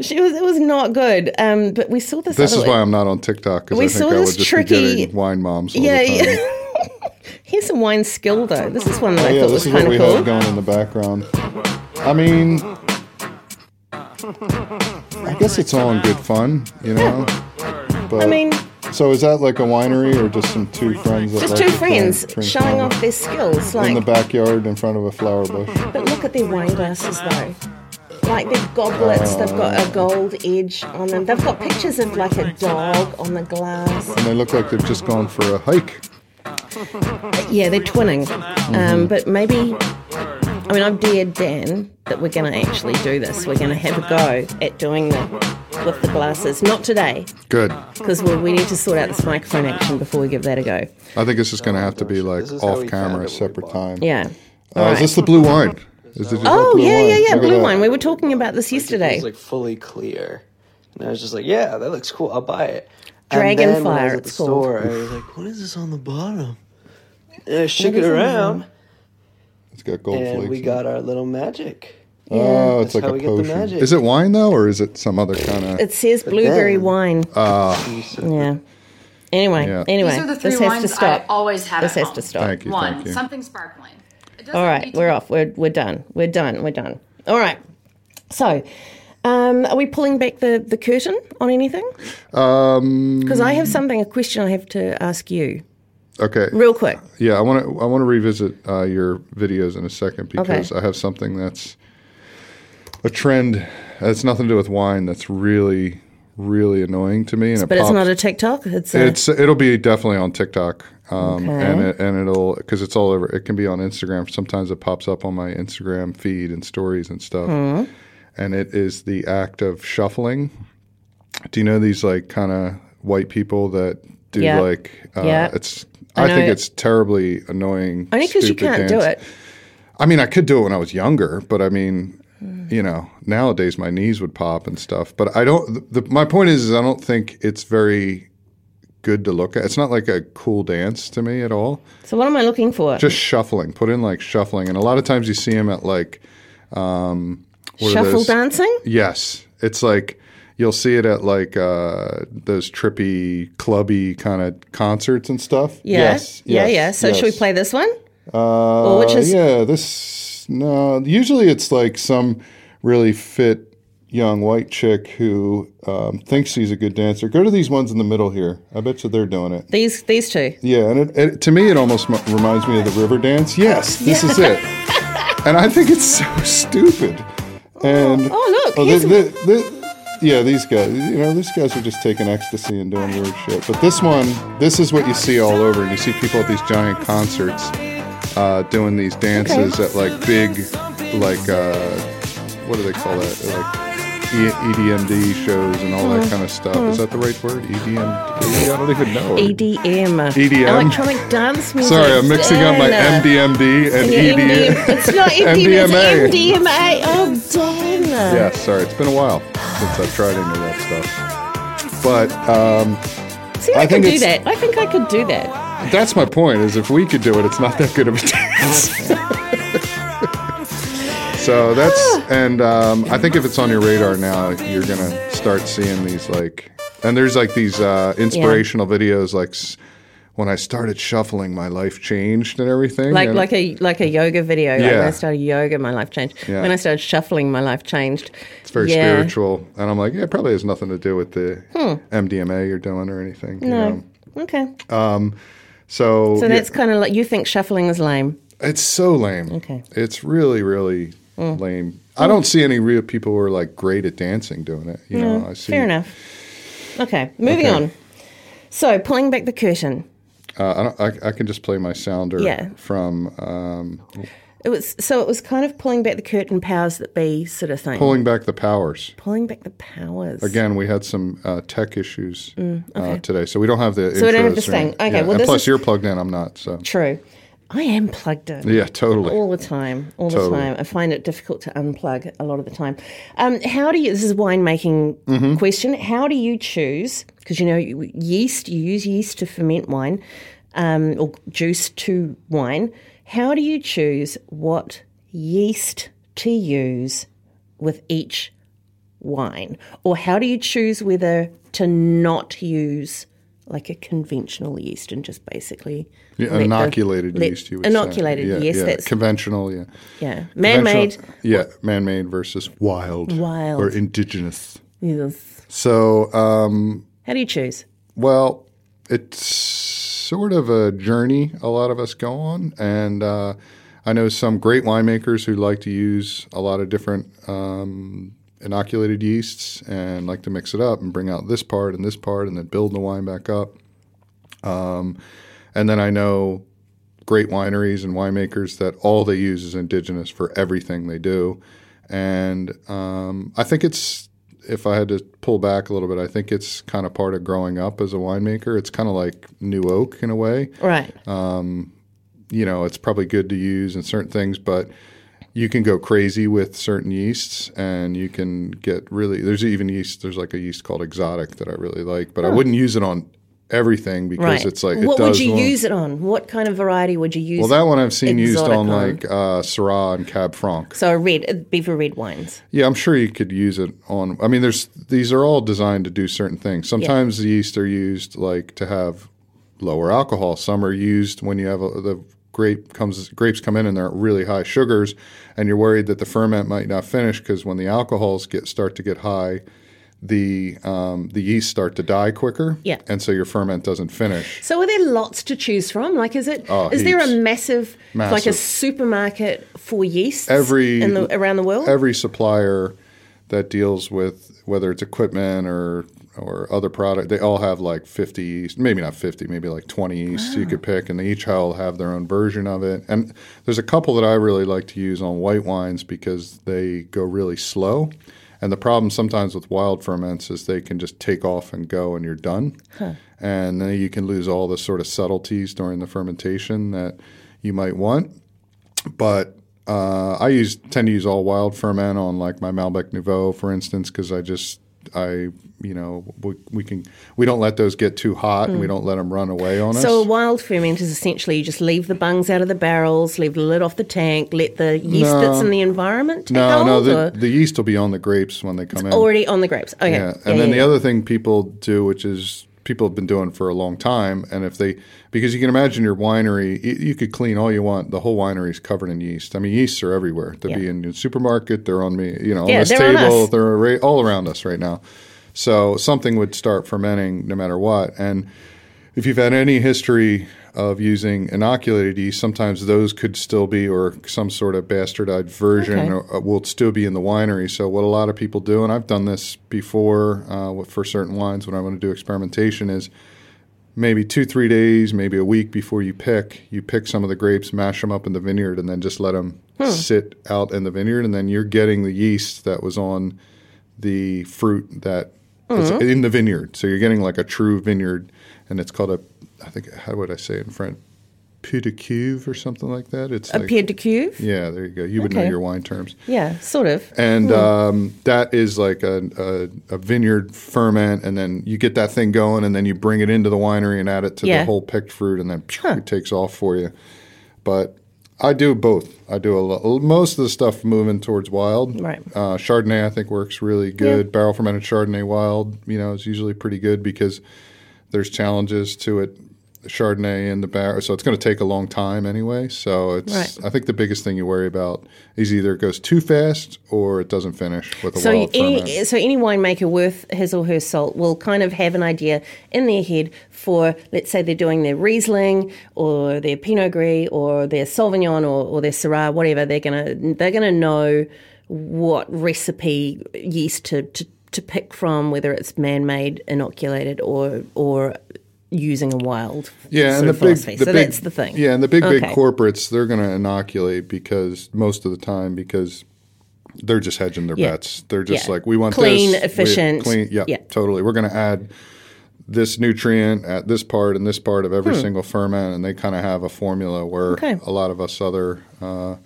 [0.00, 0.32] she was.
[0.32, 1.30] It was not good.
[1.38, 2.36] Um, but we saw this.
[2.36, 4.74] This is why I'm not on TikTok because I think I would this just tricky-
[4.74, 6.36] be getting wine moms Yeah, yeah.
[7.44, 8.70] Here's some wine skill though.
[8.70, 10.02] This is one that I Oh, yeah, thought this was is what kind we of
[10.02, 10.16] cool.
[10.16, 11.26] have going in the background.
[11.96, 12.60] I mean,
[14.40, 17.24] I guess it's all in good fun, you know.
[18.10, 18.52] But I mean,
[18.92, 21.32] so is that like a winery or just some two friends?
[21.32, 23.74] That just like two friends showing off their skills.
[23.74, 25.70] like in the backyard in front of a flower bush.
[25.92, 27.54] but look at their wine glasses though.
[28.28, 29.88] Like their goblets, they've got Uh.
[29.88, 31.24] a gold edge on them.
[31.24, 34.08] They've got pictures of like a dog on the glass.
[34.08, 36.00] And they look like they've just gone for a hike.
[37.50, 38.24] Yeah, they're twinning.
[38.26, 38.74] Mm-hmm.
[38.74, 39.76] Um, but maybe,
[40.68, 43.46] I mean, I've dared Dan that we're going to actually do this.
[43.46, 46.62] We're going to have a go at doing the with the glasses.
[46.62, 47.72] Not today, Good.
[47.94, 50.62] because we, we need to sort out this microphone action before we give that a
[50.62, 50.76] go.
[51.16, 53.24] I think this is going to have to be like This is how off camera,
[53.24, 53.98] it separate time.
[54.00, 54.30] Yeah.
[54.76, 55.70] Uh, All Is this the blue wine?
[56.14, 57.08] Is it, is that Oh blue yeah, wine?
[57.08, 57.62] yeah, yeah, Look blue that.
[57.62, 57.80] wine.
[57.80, 59.14] We were talking about this yesterday.
[59.14, 60.42] It was like fully clear.
[60.94, 62.30] And I was just like, yeah, that looks cool.
[62.30, 62.88] I'll buy it.
[63.30, 64.48] And Dragonfire, then when I was at the it's called.
[64.48, 66.56] store, I was like, what is this on the bottom?
[67.46, 68.66] And I shook What it is around,
[69.72, 70.50] It's got gold and flakes.
[70.50, 70.88] we got it.
[70.88, 71.96] our little magic.
[72.30, 73.58] Oh, That's it's like how a we get the potion.
[73.58, 73.82] magic.
[73.82, 75.80] Is it wine though, or is it some other kind of?
[75.80, 77.24] It says blueberry then- wine.
[77.34, 78.56] yeah.
[79.32, 79.84] Anyway, Yeah.
[79.88, 81.22] anyway, These are the three this has wines to stop.
[81.22, 82.14] I always have this at has home.
[82.16, 82.42] to stop.
[82.44, 82.70] Thank you.
[82.70, 83.12] One, thank you.
[83.12, 83.92] something sparkling.
[84.38, 85.30] It doesn't All right, need to we're be- off.
[85.30, 86.04] We're we're done.
[86.14, 86.62] We're done.
[86.62, 87.00] We're done.
[87.26, 87.58] All right.
[88.30, 88.62] So,
[89.24, 91.88] um, are we pulling back the, the curtain on anything?
[92.34, 95.62] Um, Because I have something, a question I have to ask you,
[96.20, 96.48] okay.
[96.52, 96.98] real quick.
[97.18, 97.80] Yeah, I want to.
[97.80, 100.78] I want to revisit uh, your videos in a second because Okay.
[100.80, 101.76] I have something that's
[103.04, 103.66] a trend.
[104.00, 105.06] That's nothing to do with wine.
[105.06, 106.00] That's really,
[106.36, 107.52] really annoying to me.
[107.54, 108.66] And it But it's pops- not a TikTok.
[108.66, 111.66] It's a, It's it'll be definitely on TikTok, um, Okay.
[111.66, 113.26] and it, and it'll because it's all over.
[113.34, 114.30] It can be on Instagram.
[114.30, 117.46] Sometimes it pops up on my Instagram feed and stories and stuff.
[117.48, 117.84] Hmm.
[118.36, 120.50] And it is the act of shuffling.
[121.50, 123.98] Do you know these like kind of white people that
[124.30, 124.60] do Yeah.
[124.60, 124.90] like?
[125.16, 125.50] Uh, Yeah.
[125.52, 125.84] It's.
[126.16, 126.52] I I, think it.
[126.52, 128.08] it's terribly annoying.
[128.12, 129.20] only because you can't do it.
[129.98, 132.20] I mean, I could do it when I was younger, but I mean,
[132.68, 135.16] you know, nowadays my knees would pop and stuff.
[135.16, 135.90] But I don't.
[135.92, 138.28] The, my point is, is I don't think it's very
[139.02, 139.64] good to look at.
[139.64, 141.80] It's not like a cool dance to me at all.
[142.04, 142.96] So what am I looking for?
[142.98, 143.72] Just shuffling.
[143.72, 146.20] Put in like shuffling, and a lot of times you see them at like
[146.72, 147.44] um,
[147.78, 148.78] Shuffle dancing?
[148.84, 150.20] Yes, it's like
[150.56, 155.80] you'll see it at like uh, those trippy, clubby kind of concerts and stuff.
[155.84, 155.98] Yeah.
[156.12, 156.90] Yes, yeah, yes, yeah.
[156.92, 157.88] So should we play this one?
[158.32, 160.98] Uh, Or which is- yeah, this no.
[161.04, 162.40] Usually it's like some
[162.82, 163.68] really fit
[164.08, 167.28] young white chick who um, thinks she's a good dancer.
[167.28, 168.58] Go to these ones in the middle here.
[168.74, 169.68] I bet you they're doing it.
[169.68, 170.54] These these two.
[170.60, 173.56] Yeah, and it, it, to me it almost m- reminds me of the river dance.
[173.56, 174.58] Yes, this is it.
[175.46, 177.24] And I think it's so stupid.
[177.82, 179.81] And Oh, look, oh, here's- the- the- the-
[180.22, 180.92] yeah, these guys.
[180.92, 183.66] You know, these guys are just taking ecstasy and doing weird shit.
[183.66, 184.26] But this one,
[184.58, 187.62] this is what you see all over, and you see people at these giant concerts
[188.36, 190.58] uh, doing these dances at like big,
[191.14, 191.98] like uh,
[192.66, 193.44] what do they call that?
[193.44, 193.82] Like
[194.32, 196.76] EDMD shows and all that kind of stuff.
[196.76, 197.64] Is that the right word?
[197.64, 197.98] EDMD?
[197.98, 199.36] I don't even know.
[199.36, 200.32] EDM.
[200.32, 200.68] EDM?
[200.68, 201.92] Electronic dance music.
[201.92, 204.74] Sorry, I'm mixing up my MDMD and Yeah, EDM.
[204.74, 204.88] MDM.
[204.88, 206.24] It's not MDMA.
[206.24, 207.02] it's MDMA.
[207.04, 207.91] Oh, damn.
[208.12, 212.02] Yeah, sorry, it's been a while since I've tried any of that stuff.
[212.02, 212.96] But um,
[213.60, 214.46] See, I, I could do that.
[214.46, 215.90] I think I could do that.
[215.92, 216.58] that's my point.
[216.60, 218.90] Is if we could do it, it's not that good of a dance.
[221.40, 225.62] so that's and um, I think if it's on your radar now, you're gonna start
[225.62, 226.70] seeing these like
[227.02, 229.54] and there's like these uh, inspirational videos like.
[230.34, 233.12] When I started shuffling, my life changed and everything.
[233.12, 234.78] Like and- like a like a yoga video.
[234.78, 236.36] Like when I started yoga, my life changed.
[236.48, 236.62] Yeah.
[236.62, 238.30] When I started shuffling, my life changed.
[238.62, 239.12] It's very yeah.
[239.14, 241.62] spiritual, and I'm like, yeah, it probably has nothing to do with the
[242.12, 243.60] MDMA you're doing or anything.
[243.60, 243.70] you Hmm.
[243.70, 243.88] No.
[243.90, 244.02] know?
[244.44, 244.66] Okay.
[245.88, 248.38] So, So yeah, that's kind of like you think shuffling is lame.
[248.60, 249.52] it's so lame.
[249.52, 249.78] Okay.
[249.92, 250.00] Hmm.
[250.00, 252.00] It's really, really lame.
[252.16, 255.00] I don't see any real people who are like great at dancing doing it.
[255.10, 255.72] You know, I see.
[255.72, 256.08] Fair enough.
[257.00, 257.84] Okay, moving Okay.
[257.84, 257.90] on.
[258.70, 260.04] So pulling back the curtain.
[260.58, 262.68] Uh, I, don't, I, I can just play my sounder Yeah.
[262.76, 264.00] from um,
[264.64, 267.70] It was so it was kind of pulling back the curtain, powers that be sort
[267.70, 267.98] of thing.
[267.98, 269.12] pulling back the powers.
[269.16, 270.42] Pulling back the powers.
[270.42, 272.54] Again, we had some uh, tech issues
[272.94, 274.02] uh, today, so we don't have the.
[274.12, 274.94] Mm, So we don't have the sting.
[274.94, 276.16] Okay, yeah, well, and plus is- you're plugged in.
[276.16, 276.58] I'm not.
[276.58, 277.18] So True.
[277.74, 278.68] I am plugged in.
[278.68, 279.30] yeah, totally.
[279.30, 280.76] All the time, all the time.
[280.78, 282.96] I find it difficult to unplug a lot of the time.
[283.36, 284.10] Um, how do you?
[284.12, 285.56] This is a winemaking Mm-hmm.
[285.56, 285.94] question.
[285.94, 287.24] How do you choose?
[287.38, 288.68] Because you know yeast.
[288.68, 290.22] You use yeast to ferment wine,
[290.74, 292.92] um, or juice to wine.
[293.24, 297.26] How do you choose what yeast to use
[297.78, 298.52] with each
[299.20, 303.26] wine, or how do you choose whether to not use
[303.72, 306.06] like a conventional yeast and just basically
[306.36, 307.90] Yeah, the- inoculated let- yeast, would say.
[307.90, 308.46] inoculated?
[308.46, 308.84] Yeah, yes, yeah.
[308.84, 309.72] that's conventional.
[309.72, 309.84] Yeah,
[310.20, 311.16] yeah, man-made.
[311.42, 313.80] Yeah, man-made versus wild, Wild.
[313.80, 314.78] or indigenous.
[315.00, 315.62] Yes.
[315.68, 317.86] So, um, How do you choose?
[318.14, 318.66] well,
[319.10, 323.54] it's sort of a journey a lot of us go on, and uh,
[324.06, 329.22] I know some great winemakers who like to use a lot of different um, inoculated
[329.22, 332.48] yeasts and like to mix it up and bring out this part and this part,
[332.48, 333.76] and then build the wine back up.
[334.62, 335.18] Um,
[335.74, 336.64] and then I know
[337.26, 341.60] great wineries and winemakers that all they use is indigenous for everything they do.
[342.08, 344.28] And um, I think it's,
[344.68, 347.34] if I had to pull back a little bit, I think it's kind of part
[347.34, 348.78] of growing up as a winemaker.
[348.78, 350.70] It's kind of like new oak in a way.
[350.80, 351.14] Right.
[352.50, 354.90] You know, it's probably good to use in certain things, but
[355.54, 360.22] you can go crazy with certain yeasts and you can get really, there's even yeast,
[360.22, 363.02] there's like a yeast called exotic that I really like, but I wouldn't use it
[363.02, 363.30] on
[363.72, 364.64] everything because right.
[364.64, 366.20] it's like, what it would you use it on?
[366.20, 367.60] What kind of variety would you use?
[367.60, 368.88] Well, that one I've seen used on on?
[368.88, 370.94] like uh, Syrah and Cab Franc.
[370.94, 372.62] so red, it'd be for red wines.
[372.70, 374.38] Yeah, I'm sure you could use it on.
[374.40, 376.88] I mean, there's these are all designed to do certain things.
[376.88, 379.28] Sometimes the yeast are used like to have
[379.80, 380.56] lower alcohol.
[380.56, 384.06] Some are used when you have a, the grape comes grapes come in and they're
[384.06, 385.14] at really high sugars,
[385.56, 388.94] and you're worried that the ferment might not finish because when the alcohols get start
[388.96, 389.60] to get high,
[390.22, 392.78] the um, the yeast start to die quicker.
[392.84, 392.98] Yeah.
[393.08, 394.62] and so your ferment doesn't finish.
[394.62, 396.14] So are there lots to choose from?
[396.14, 396.66] Like, is it?
[396.68, 397.42] Oh, is there a heaps.
[397.42, 401.88] massive, like a supermarket for yeast Every- in the, around the world?
[401.88, 402.94] every supplier
[403.48, 406.04] that deals with whether it's equipment or
[406.36, 410.16] or other product, they all have like 50 yeast, maybe not 50, maybe like 20
[410.16, 413.04] yeasts you could pick, and they each all have their own version of it.
[413.08, 417.02] And there's a couple that I really like to use on white wines because they
[417.02, 418.10] go really slow.
[418.60, 422.14] And the problem sometimes with wild ferments is they can just take off and go,
[422.14, 422.76] and you're done.
[423.40, 427.18] And then you can lose all the sort of subtleties during the fermentation that
[427.60, 428.30] you might want
[429.10, 433.52] but uh, I use tend to use all wild ferment on like my Malbec Nouveau,
[433.52, 434.80] for instance, because I just
[435.14, 435.48] I
[435.80, 437.04] you know we, we can
[437.36, 438.92] we don't let those get too hot and we hmm.
[438.92, 440.02] don't let them run away on us.
[440.02, 443.38] So a wild ferment is essentially you just leave the bungs out of the barrels,
[443.38, 445.40] leave the lid off the tank, let the yeast No.
[445.40, 448.76] that's in the environment No, no, the, the yeast will be on the grapes when
[448.76, 449.12] they come in.
[449.12, 449.94] already on the grapes.
[449.94, 450.12] Okay.
[450.12, 453.68] Yeah, and then the other thing people do, which is people have been doing for
[453.68, 454.96] a long time, and if they
[455.30, 458.70] because you can imagine your winery, you, could clean all you want, the whole winery
[458.70, 459.56] is covered in yeast.
[459.56, 460.56] I mean, yeasts are everywhere.
[460.60, 461.84] They'll be in your supermarket.
[461.84, 463.46] They're on me, you know, Yeah, on this they're table.
[463.46, 465.00] They're ra- all around us right now.
[465.54, 468.48] So something would start fermenting no matter what, and
[469.14, 474.14] if you've had any history of using inoculated yeast, sometimes those could still be, or
[474.26, 476.10] some sort of bastardized version, Okay.
[476.12, 477.70] or, uh, will still be in the winery.
[477.70, 481.04] So what a lot of people do, and I've done this before uh, with- for
[481.04, 483.10] certain wines when I want to do experimentation, is
[483.94, 487.36] maybe two, three days, maybe a week before you pick, you pick some of the
[487.36, 489.58] grapes, mash them up in the vineyard, and then just let them
[489.90, 493.38] sit out in the vineyard, and then you're getting the yeast that was on
[493.98, 495.32] the fruit that
[495.68, 496.76] is in the vineyard.
[496.76, 498.32] So you're getting like a true vineyard,
[498.70, 499.20] and it's called a,
[499.64, 500.98] I think, how would I say it in French?
[501.62, 503.30] Pied de cuve or something like that.
[503.30, 504.40] It's A like, pied de cuve?
[504.40, 505.04] Yeah, there you go.
[505.04, 506.16] You would know your wine terms.
[506.26, 507.12] Yeah, sort of.
[507.16, 512.10] And um, that is like a, a, a vineyard ferment, and then you get that
[512.10, 514.58] thing going, and then you bring it into the winery and add it to Yeah.
[514.58, 516.90] the whole picked fruit, and then phew, it takes off for you.
[517.62, 517.96] But
[518.40, 519.14] I do both.
[519.30, 520.02] I do a lot.
[520.02, 522.00] Most of the stuff moving towards wild.
[522.00, 522.20] Right.
[522.34, 524.32] Uh, Chardonnay, I think, works really good.
[524.32, 527.40] Barrel fermented Chardonnay wild, you know, is usually pretty good because
[528.10, 529.38] there's challenges to it.
[529.82, 532.68] The Chardonnay in the barrel, so it's going to take a long time anyway.
[532.68, 533.66] So it's, Right.
[533.66, 537.20] I think the biggest thing you worry about is either it goes too fast or
[537.20, 539.06] it doesn't finish with a So wild any ferment.
[539.08, 542.86] so any winemaker worth his or her salt will kind of have an idea in
[542.86, 547.84] their head for let's say they're doing their Riesling or their Pinot Gris or their
[547.84, 549.66] Sauvignon or, or their Syrah, whatever.
[549.66, 551.26] They're gonna they're gonna know
[551.66, 558.14] what recipe yeast to, to, to pick from, whether it's man made, inoculated, or or
[558.72, 560.76] using a wild Yeah, and the big, philosophy.
[560.76, 561.56] the so big, that's the thing.
[561.56, 565.54] Yeah, and the big, big corporates, they're going to inoculate because most of the time
[565.54, 566.04] because
[566.76, 567.72] they're just hedging their Yeah.
[567.72, 568.04] bets.
[568.08, 568.52] They're just Yeah.
[568.52, 570.02] like, we want Clean, this, efficient.
[570.04, 570.28] clean.
[570.30, 570.56] Yeah, Yeah.
[570.70, 571.02] totally.
[571.02, 571.68] We're going to add
[572.48, 574.78] this nutrient at this part and this part of Hmm.
[574.78, 577.56] every single ferment, and they kind of have a formula where Okay.
[577.66, 579.16] a lot of us other uh,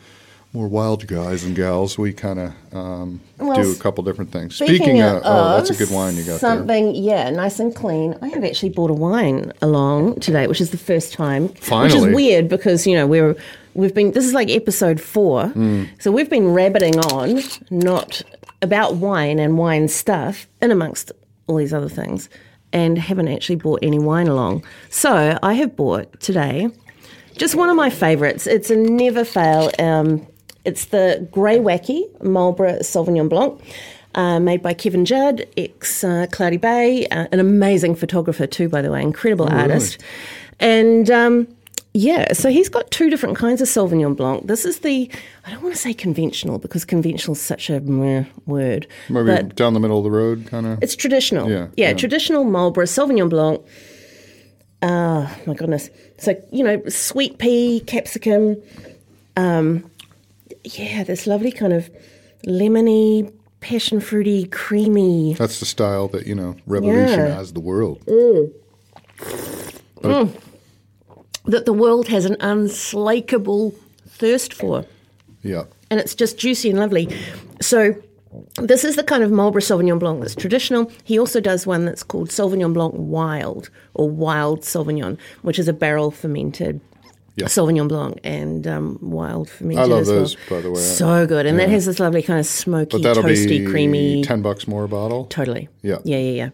[0.57, 4.55] more wild guys and gals, we kind of um, Well, do a couple different things.
[4.57, 6.39] Speaking, Speaking, of, oh, that's a good wine you got there.
[6.39, 8.17] something, yeah, nice and clean.
[8.23, 11.49] I have actually bought a wine along today, which is the first time.
[11.51, 13.37] Finally, which is weird because you know we're
[13.75, 14.13] we've been.
[14.13, 15.85] This is like episode four, Hmm.
[15.99, 17.41] so we've been rabbiting on
[17.71, 18.23] not
[18.63, 21.13] about wine and wine stuff, in amongst
[21.47, 22.31] all these other things,
[22.73, 24.65] and haven't actually bought any wine along.
[24.89, 26.71] So I have bought today
[27.37, 28.47] just one of my favourites.
[28.47, 29.71] It's a never fail.
[29.79, 30.27] Um,
[30.67, 33.61] it's the Greywacke Marlborough Sauvignon Blanc,
[34.15, 38.83] uh, made by Kevin Judd, ex uh, Cloudy Bay, uh, an amazing photographer too, by
[38.83, 39.99] the way, incredible artist.
[40.59, 41.49] And um,
[41.95, 44.47] yeah, so he's got two different kinds of Sauvignon Blanc.
[44.47, 45.11] This is the
[45.47, 49.55] I don't want to say conventional because conventional is such a meh word, Maybe but
[49.55, 50.83] down the middle of the road, kind of.
[50.83, 51.49] it's traditional.
[51.49, 51.95] Yeah, yeah, yeah.
[51.95, 53.63] traditional Marlborough Sauvignon Blanc.
[54.83, 55.89] Ah, my goodness.
[56.19, 58.61] So, you know, sweet pea, capsicum.
[59.37, 59.91] Um,
[60.67, 61.91] yeah, this lovely kind of
[62.47, 65.35] lemony, passion fruity, creamy.
[65.35, 68.05] That's the style that you know revolutionized the world.
[68.07, 68.53] Mm.
[70.03, 70.41] Mm.
[71.47, 73.75] that the world has an unslakable
[74.07, 74.85] thirst for.
[75.43, 75.65] Yeah.
[75.91, 77.09] and it's just juicy and lovely.
[77.61, 77.95] So
[78.61, 80.91] this is the kind of Marlborough Sauvignon Blanc that's traditional.
[81.05, 85.73] He also does one that's called Sauvignon Blanc Wild or Wild Sauvignon, which is a
[85.73, 86.81] barrel fermented
[87.37, 87.47] Yeah.
[87.47, 89.79] Sauvignon Blanc and um, wild fermented.
[89.85, 90.19] I love as well.
[90.21, 90.81] those, by the way.
[90.81, 94.23] So good, and that has this lovely kind of smoky, But toasty, be creamy.
[94.25, 95.27] ten bucks more a bottle.
[95.27, 95.69] totally.
[95.83, 95.99] Yeah.
[96.05, 96.51] Yeah, yeah, yeah.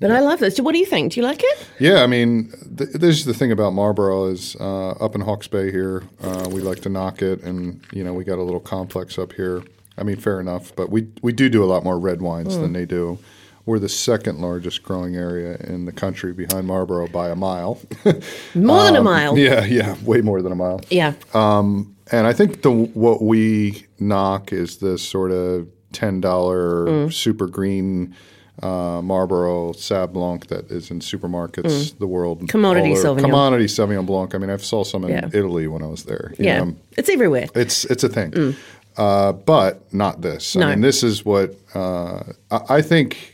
[0.00, 0.56] But I love this.
[0.56, 1.12] So what do you think?
[1.12, 1.66] Do you like it?
[1.78, 5.46] Yeah, I mean, th- this is the thing about Marlborough is uh, up in Hawke's
[5.48, 8.60] Bay here, uh, we like to knock it, and you know we got a little
[8.60, 9.62] complex up here.
[9.98, 12.62] I mean, fair enough, but we we do do a lot more red wines Hmm.
[12.62, 13.18] than they do.
[13.66, 17.80] We're the second largest growing area in the country behind Marlborough by a mile.
[18.54, 19.32] More than a mile.
[19.32, 20.80] Um, yeah, yeah, way more than a mile.
[20.88, 21.14] Yeah.
[21.34, 27.12] And I think the what we knock is this sort of ten dollar Mm.
[27.12, 28.14] super green
[28.62, 32.42] uh, Marlborough Sauv Blanc that is in supermarkets the world.
[32.42, 32.48] Mm.
[32.48, 32.94] Commodity.
[32.94, 33.20] Sauvignon.
[33.20, 34.34] Commodity Sauvignon Blanc.
[34.34, 35.28] I mean, I saw some in Yeah.
[35.32, 36.32] Italy when I was there.
[36.38, 36.62] you yeah.
[36.64, 36.76] know.
[36.96, 37.48] It's everywhere.
[37.56, 38.54] It's it's a thing,
[38.96, 40.54] uh, but not this.
[40.54, 40.68] No.
[40.68, 43.32] I mean, this is what uh, I, I think.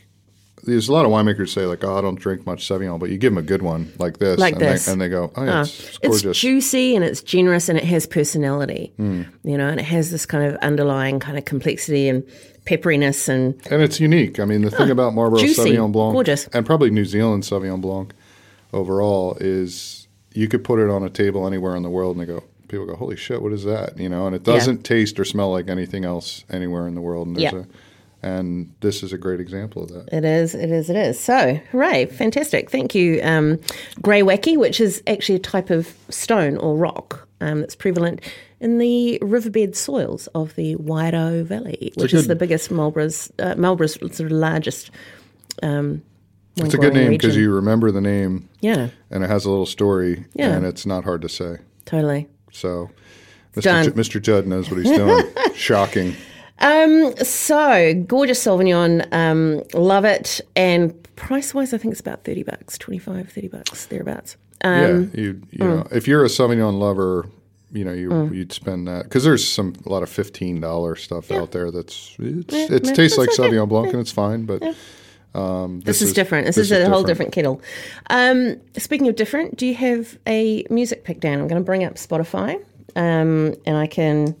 [0.65, 3.17] There's a lot of winemakers say like, "Oh, I don't drink much Sauvignon," but you
[3.17, 4.85] give them a good one like this, Like and, this.
[4.85, 7.77] They, and they go, "Oh, yeah, Uh, it's, it's it's juicy and it's generous and
[7.77, 9.23] it has personality, Hmm.
[9.43, 12.23] you know, and it has this kind of underlying kind of complexity and
[12.65, 14.39] pepperiness and And it's unique.
[14.39, 16.47] I mean, the thing about Marlborough juicy, Sauvignon Blanc, gorgeous.
[16.53, 18.13] and probably New Zealand Sauvignon Blanc
[18.71, 22.31] overall, is you could put it on a table anywhere in the world, and they
[22.33, 25.25] go, people go, "Holy shit, what is that?" You know, and it doesn't taste or
[25.25, 27.27] smell like anything else anywhere in the world.
[27.27, 27.59] And, there's Yeah.
[27.59, 27.65] a,
[28.23, 30.09] and this is a great example of that.
[30.11, 31.19] it is, it is, it is.
[31.19, 32.69] So, hooray, fantastic.
[32.69, 33.19] Thank you.
[33.23, 33.57] Um,
[34.01, 38.21] Greywacke, which is actually a type of stone or rock um, that's prevalent
[38.59, 43.93] in the riverbed soils of the Wairau Valley, which is the biggest Marlborough's, uh, Marlborough's
[43.95, 44.89] sort of largest
[45.61, 46.01] um,
[46.55, 49.65] It's a good name because you remember the name, Yeah, and it has a little
[49.65, 50.51] story, Yeah.
[50.55, 51.57] and it's not hard to say.
[51.85, 52.29] totally.
[52.53, 52.89] So,
[53.55, 53.83] Mr.
[53.83, 54.21] J- Mr.
[54.21, 55.25] Judd knows what he's doing.
[55.55, 56.15] Shocking.
[56.59, 60.39] Um, so gorgeous Sauvignon, um, love it.
[60.55, 64.37] And price wise, I think it's about 30 bucks, 25, 30 bucks, thereabouts.
[64.63, 67.27] Um, yeah, you you know, if you're a Sauvignon lover,
[67.73, 68.33] you know you Mm.
[68.33, 72.15] you'd spend that because there's some a lot of fifteen dollar stuff out there that's
[72.19, 73.41] it's, Yeah, it tastes like okay.
[73.43, 74.63] Sauvignon Blanc and it's fine, but
[75.33, 76.45] um, This, is, different.
[76.45, 77.61] This, is, a whole different kettle.
[78.09, 81.41] Um, speaking of different, do you have a music pick down?
[81.41, 82.55] I'm going to bring up Spotify,
[82.95, 84.35] um, and I can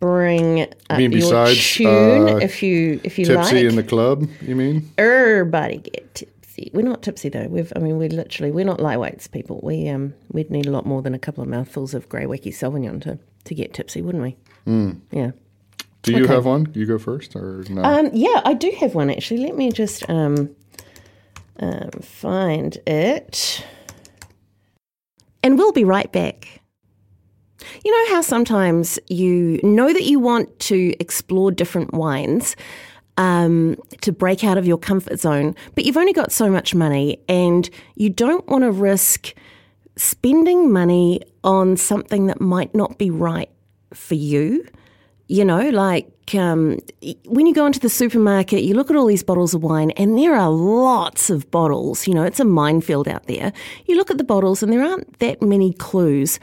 [0.00, 3.64] bring up mean your tune uh, if you if you Tipsy like.
[3.64, 4.90] in the club, you mean?
[4.98, 6.70] Everybody get tipsy.
[6.74, 7.46] We're not tipsy though.
[7.48, 9.60] We've I mean we're literally we're not lightweights people.
[9.62, 13.00] We um we'd need a lot more than a couple of mouthfuls of Greywacke Sauvignon
[13.02, 14.36] to to get tipsy, wouldn't we?
[14.66, 15.00] Mm.
[15.10, 15.30] Yeah.
[16.02, 16.34] Do you Okay.
[16.34, 16.70] have one?
[16.74, 17.82] You go first or no?
[17.82, 19.38] Um, yeah, I do have one actually.
[19.40, 20.50] Let me just um,
[21.60, 23.64] um, find it.
[25.42, 26.60] And we'll be right back.
[27.84, 32.56] You know how sometimes you know that you want to explore different wines
[33.16, 37.18] um, to break out of your comfort zone, but you've only got so much money
[37.28, 39.34] and you don't want to risk
[39.96, 43.50] spending money on something that might not be right
[43.92, 44.66] for you.
[45.26, 46.78] You know, like um,
[47.26, 50.18] when you go into the supermarket, you look at all these bottles of wine, and
[50.18, 52.06] there are lots of bottles.
[52.06, 53.52] You know, it's a minefield out there.
[53.86, 56.38] You look at the bottles, and there aren't that many clues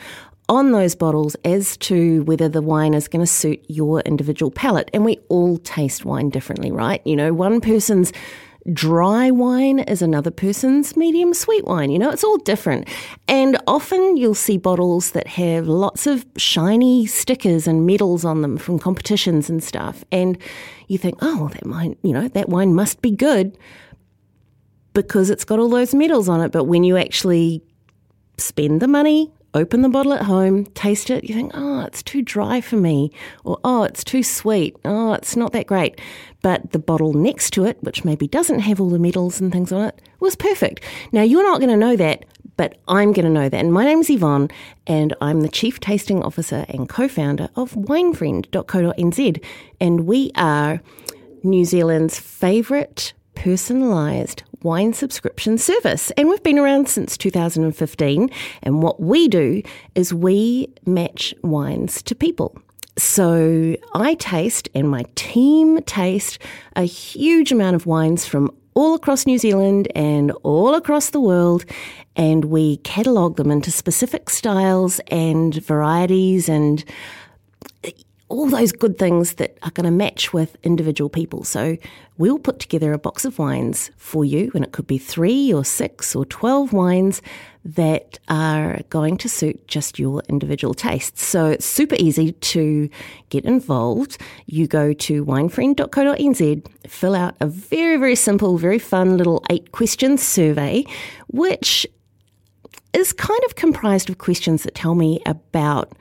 [0.51, 4.91] on those bottles as to whether the wine is going to suit your individual palate.
[4.93, 7.01] And we all taste wine differently, right?
[7.05, 8.11] You know, one person's
[8.73, 11.89] dry wine is another person's medium sweet wine.
[11.89, 12.89] You know, it's all different.
[13.29, 18.57] And often you'll see bottles that have lots of shiny stickers and medals on them
[18.57, 20.03] from competitions and stuff.
[20.11, 20.37] And
[20.89, 23.57] you think, oh, that wine, you know, that wine must be good
[24.93, 26.51] because it's got all those medals on it.
[26.51, 27.63] But when you actually
[28.37, 32.21] spend the money, open the bottle at home, taste it, you think, oh, it's too
[32.21, 33.11] dry for me,
[33.43, 35.99] or oh, it's too sweet, oh, it's not that great.
[36.41, 39.71] But the bottle next to it, which maybe doesn't have all the metals and things
[39.71, 40.83] on it, was perfect.
[41.11, 42.25] Now, you're not going to know that,
[42.57, 43.59] but I'm going to know that.
[43.59, 44.49] And my name's Yvonne,
[44.87, 49.43] and I'm the Chief Tasting Officer and co founder of winefriend.co.nz.
[49.79, 50.81] And we are
[51.43, 56.11] New Zealand's favourite personalised wine subscription service.
[56.11, 58.29] And we've been around since 2015.
[58.63, 59.61] And what we do
[59.95, 62.57] is we match wines to people.
[62.97, 66.39] So I taste and my team taste
[66.75, 71.65] a huge amount of wines from all across New Zealand and all across the world.
[72.15, 76.83] And we catalogue them into specific styles and varieties and
[78.31, 81.43] all those good things that are going to match with individual people.
[81.43, 81.77] So
[82.17, 85.65] we'll put together a box of wines for you, and it could be three or
[85.65, 87.21] six or 12 wines
[87.65, 91.23] that are going to suit just your individual tastes.
[91.23, 92.89] So it's super easy to
[93.29, 94.17] get involved.
[94.45, 100.17] You go to winefriend.co.nz, fill out a very, very simple, very fun little eight question
[100.17, 100.85] survey,
[101.27, 101.85] which
[102.93, 105.91] is kind of comprised of questions that tell me about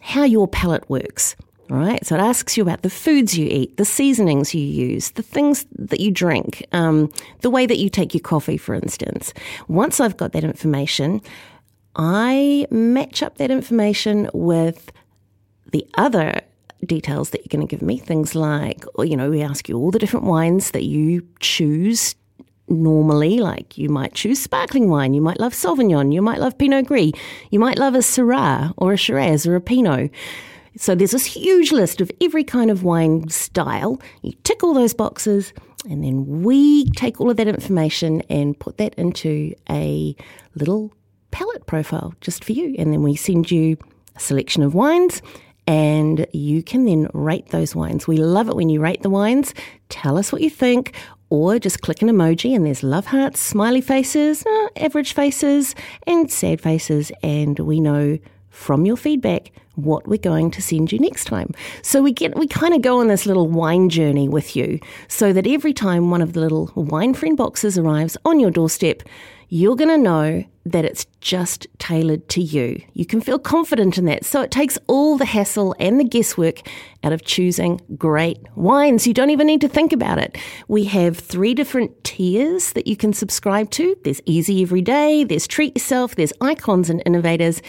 [0.00, 1.36] how your palate works.
[1.70, 5.22] Right, so it asks you about the foods you eat, the seasonings you use, the
[5.22, 9.34] things that you drink, um, the way that you take your coffee, for instance.
[9.68, 11.20] Once I've got that information,
[11.94, 14.90] I match up that information with
[15.70, 16.40] the other
[16.86, 17.98] details that you're going to give me.
[17.98, 22.14] Things like, you know, we ask you all the different wines that you choose
[22.68, 26.86] normally, like you might choose sparkling wine, you might love Sauvignon, you might love Pinot
[26.86, 27.12] Gris,
[27.50, 30.10] you might love a Syrah or a Shiraz or a Pinot.
[30.78, 34.00] So there's this huge list of every kind of wine style.
[34.22, 35.52] You tick all those boxes,
[35.90, 40.14] and then we take all of that information and put that into a
[40.54, 40.92] little
[41.30, 42.74] palate profile just for you.
[42.78, 43.76] And then we send you
[44.16, 45.20] a selection of wines
[45.66, 48.08] and you can then rate those wines.
[48.08, 49.52] We love it when you rate the wines.
[49.90, 50.94] Tell us what you think,
[51.28, 55.74] or just click an emoji, and there's love hearts, smiley faces, uh, average faces,
[56.06, 57.12] and sad faces.
[57.22, 58.18] And we know
[58.50, 61.52] from your feedback what we're going to send you next time.
[61.82, 65.32] So we get we kind of go on this little wine journey with you so
[65.32, 69.02] that every time one of the little wine friend boxes arrives on your doorstep,
[69.50, 72.82] you're going to know that it's just tailored to you.
[72.92, 74.26] You can feel confident in that.
[74.26, 76.60] So it takes all the hassle and the guesswork
[77.02, 79.06] out of choosing great wines.
[79.06, 80.36] You don't even need to think about it.
[80.66, 83.96] We have three different tiers that you can subscribe to.
[84.04, 87.62] There's easy every day, there's treat yourself, there's icons and innovators,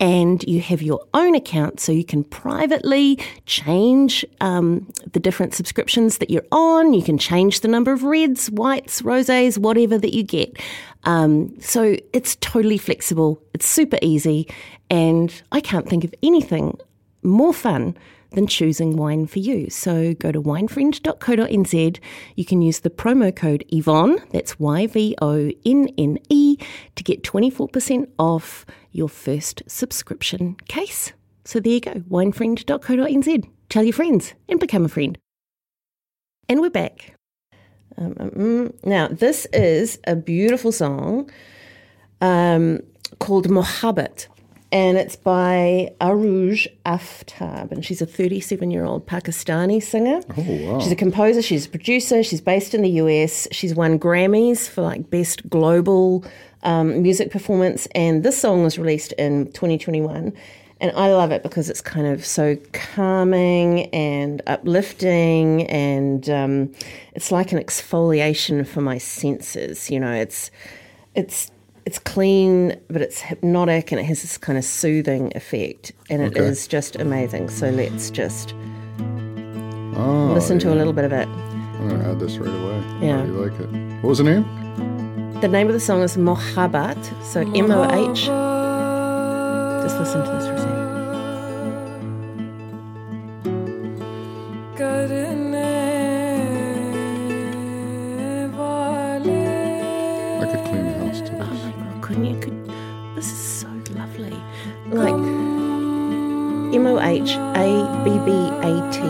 [0.00, 6.18] and you have your own account so you can privately change um, the different subscriptions
[6.18, 6.94] that you're on.
[6.94, 10.56] You can change the number of reds, whites, rosés, whatever that you get.
[11.04, 14.48] Um, so it's totally flexible, it's super easy,
[14.90, 16.78] and I can't think of anything
[17.22, 17.96] more fun
[18.32, 19.70] than choosing wine for you.
[19.70, 22.00] So go to winefriend.co.nz.
[22.36, 26.56] You can use the promo code Yvonne, that's Y V O N N E,
[26.96, 31.12] to get 24% off your first subscription case.
[31.44, 33.48] So there you go, winefriend.co.nz.
[33.68, 35.18] Tell your friends and become a friend.
[36.48, 37.14] And we're back.
[37.98, 38.84] Um, um, mm.
[38.84, 41.30] Now, this is a beautiful song
[42.20, 42.80] um,
[43.18, 44.28] called Mohabbat,
[44.70, 50.20] and it's by Arooj Aftab, and she's a 37 year old Pakistani singer.
[50.36, 50.80] Oh, wow.
[50.80, 53.48] She's a composer, she's a producer, she's based in the US.
[53.50, 56.24] She's won Grammys for like Best Global
[56.62, 60.34] um, Music Performance, and this song was released in 2021.
[60.80, 66.72] And I love it because it's kind of so calming and uplifting, and um,
[67.14, 69.90] it's like an exfoliation for my senses.
[69.90, 70.50] You know, it's
[71.14, 71.50] it's
[71.88, 76.36] it's clean, but it's hypnotic, and it has this kind of soothing effect, and it
[76.36, 76.70] is Okay.
[76.76, 77.48] just amazing.
[77.48, 78.52] So let's just
[79.96, 81.26] Oh, listen to a little bit of it.
[81.80, 82.78] I'm gonna add this right away.
[83.06, 83.20] Yeah.
[83.20, 83.70] I really like it.
[84.02, 84.44] What was the name?
[85.40, 87.80] The name of the song is Mohabbat, so M O
[88.12, 88.20] H.
[89.84, 90.67] Just listen to this for
[107.00, 108.32] H A B B
[108.62, 109.00] A T.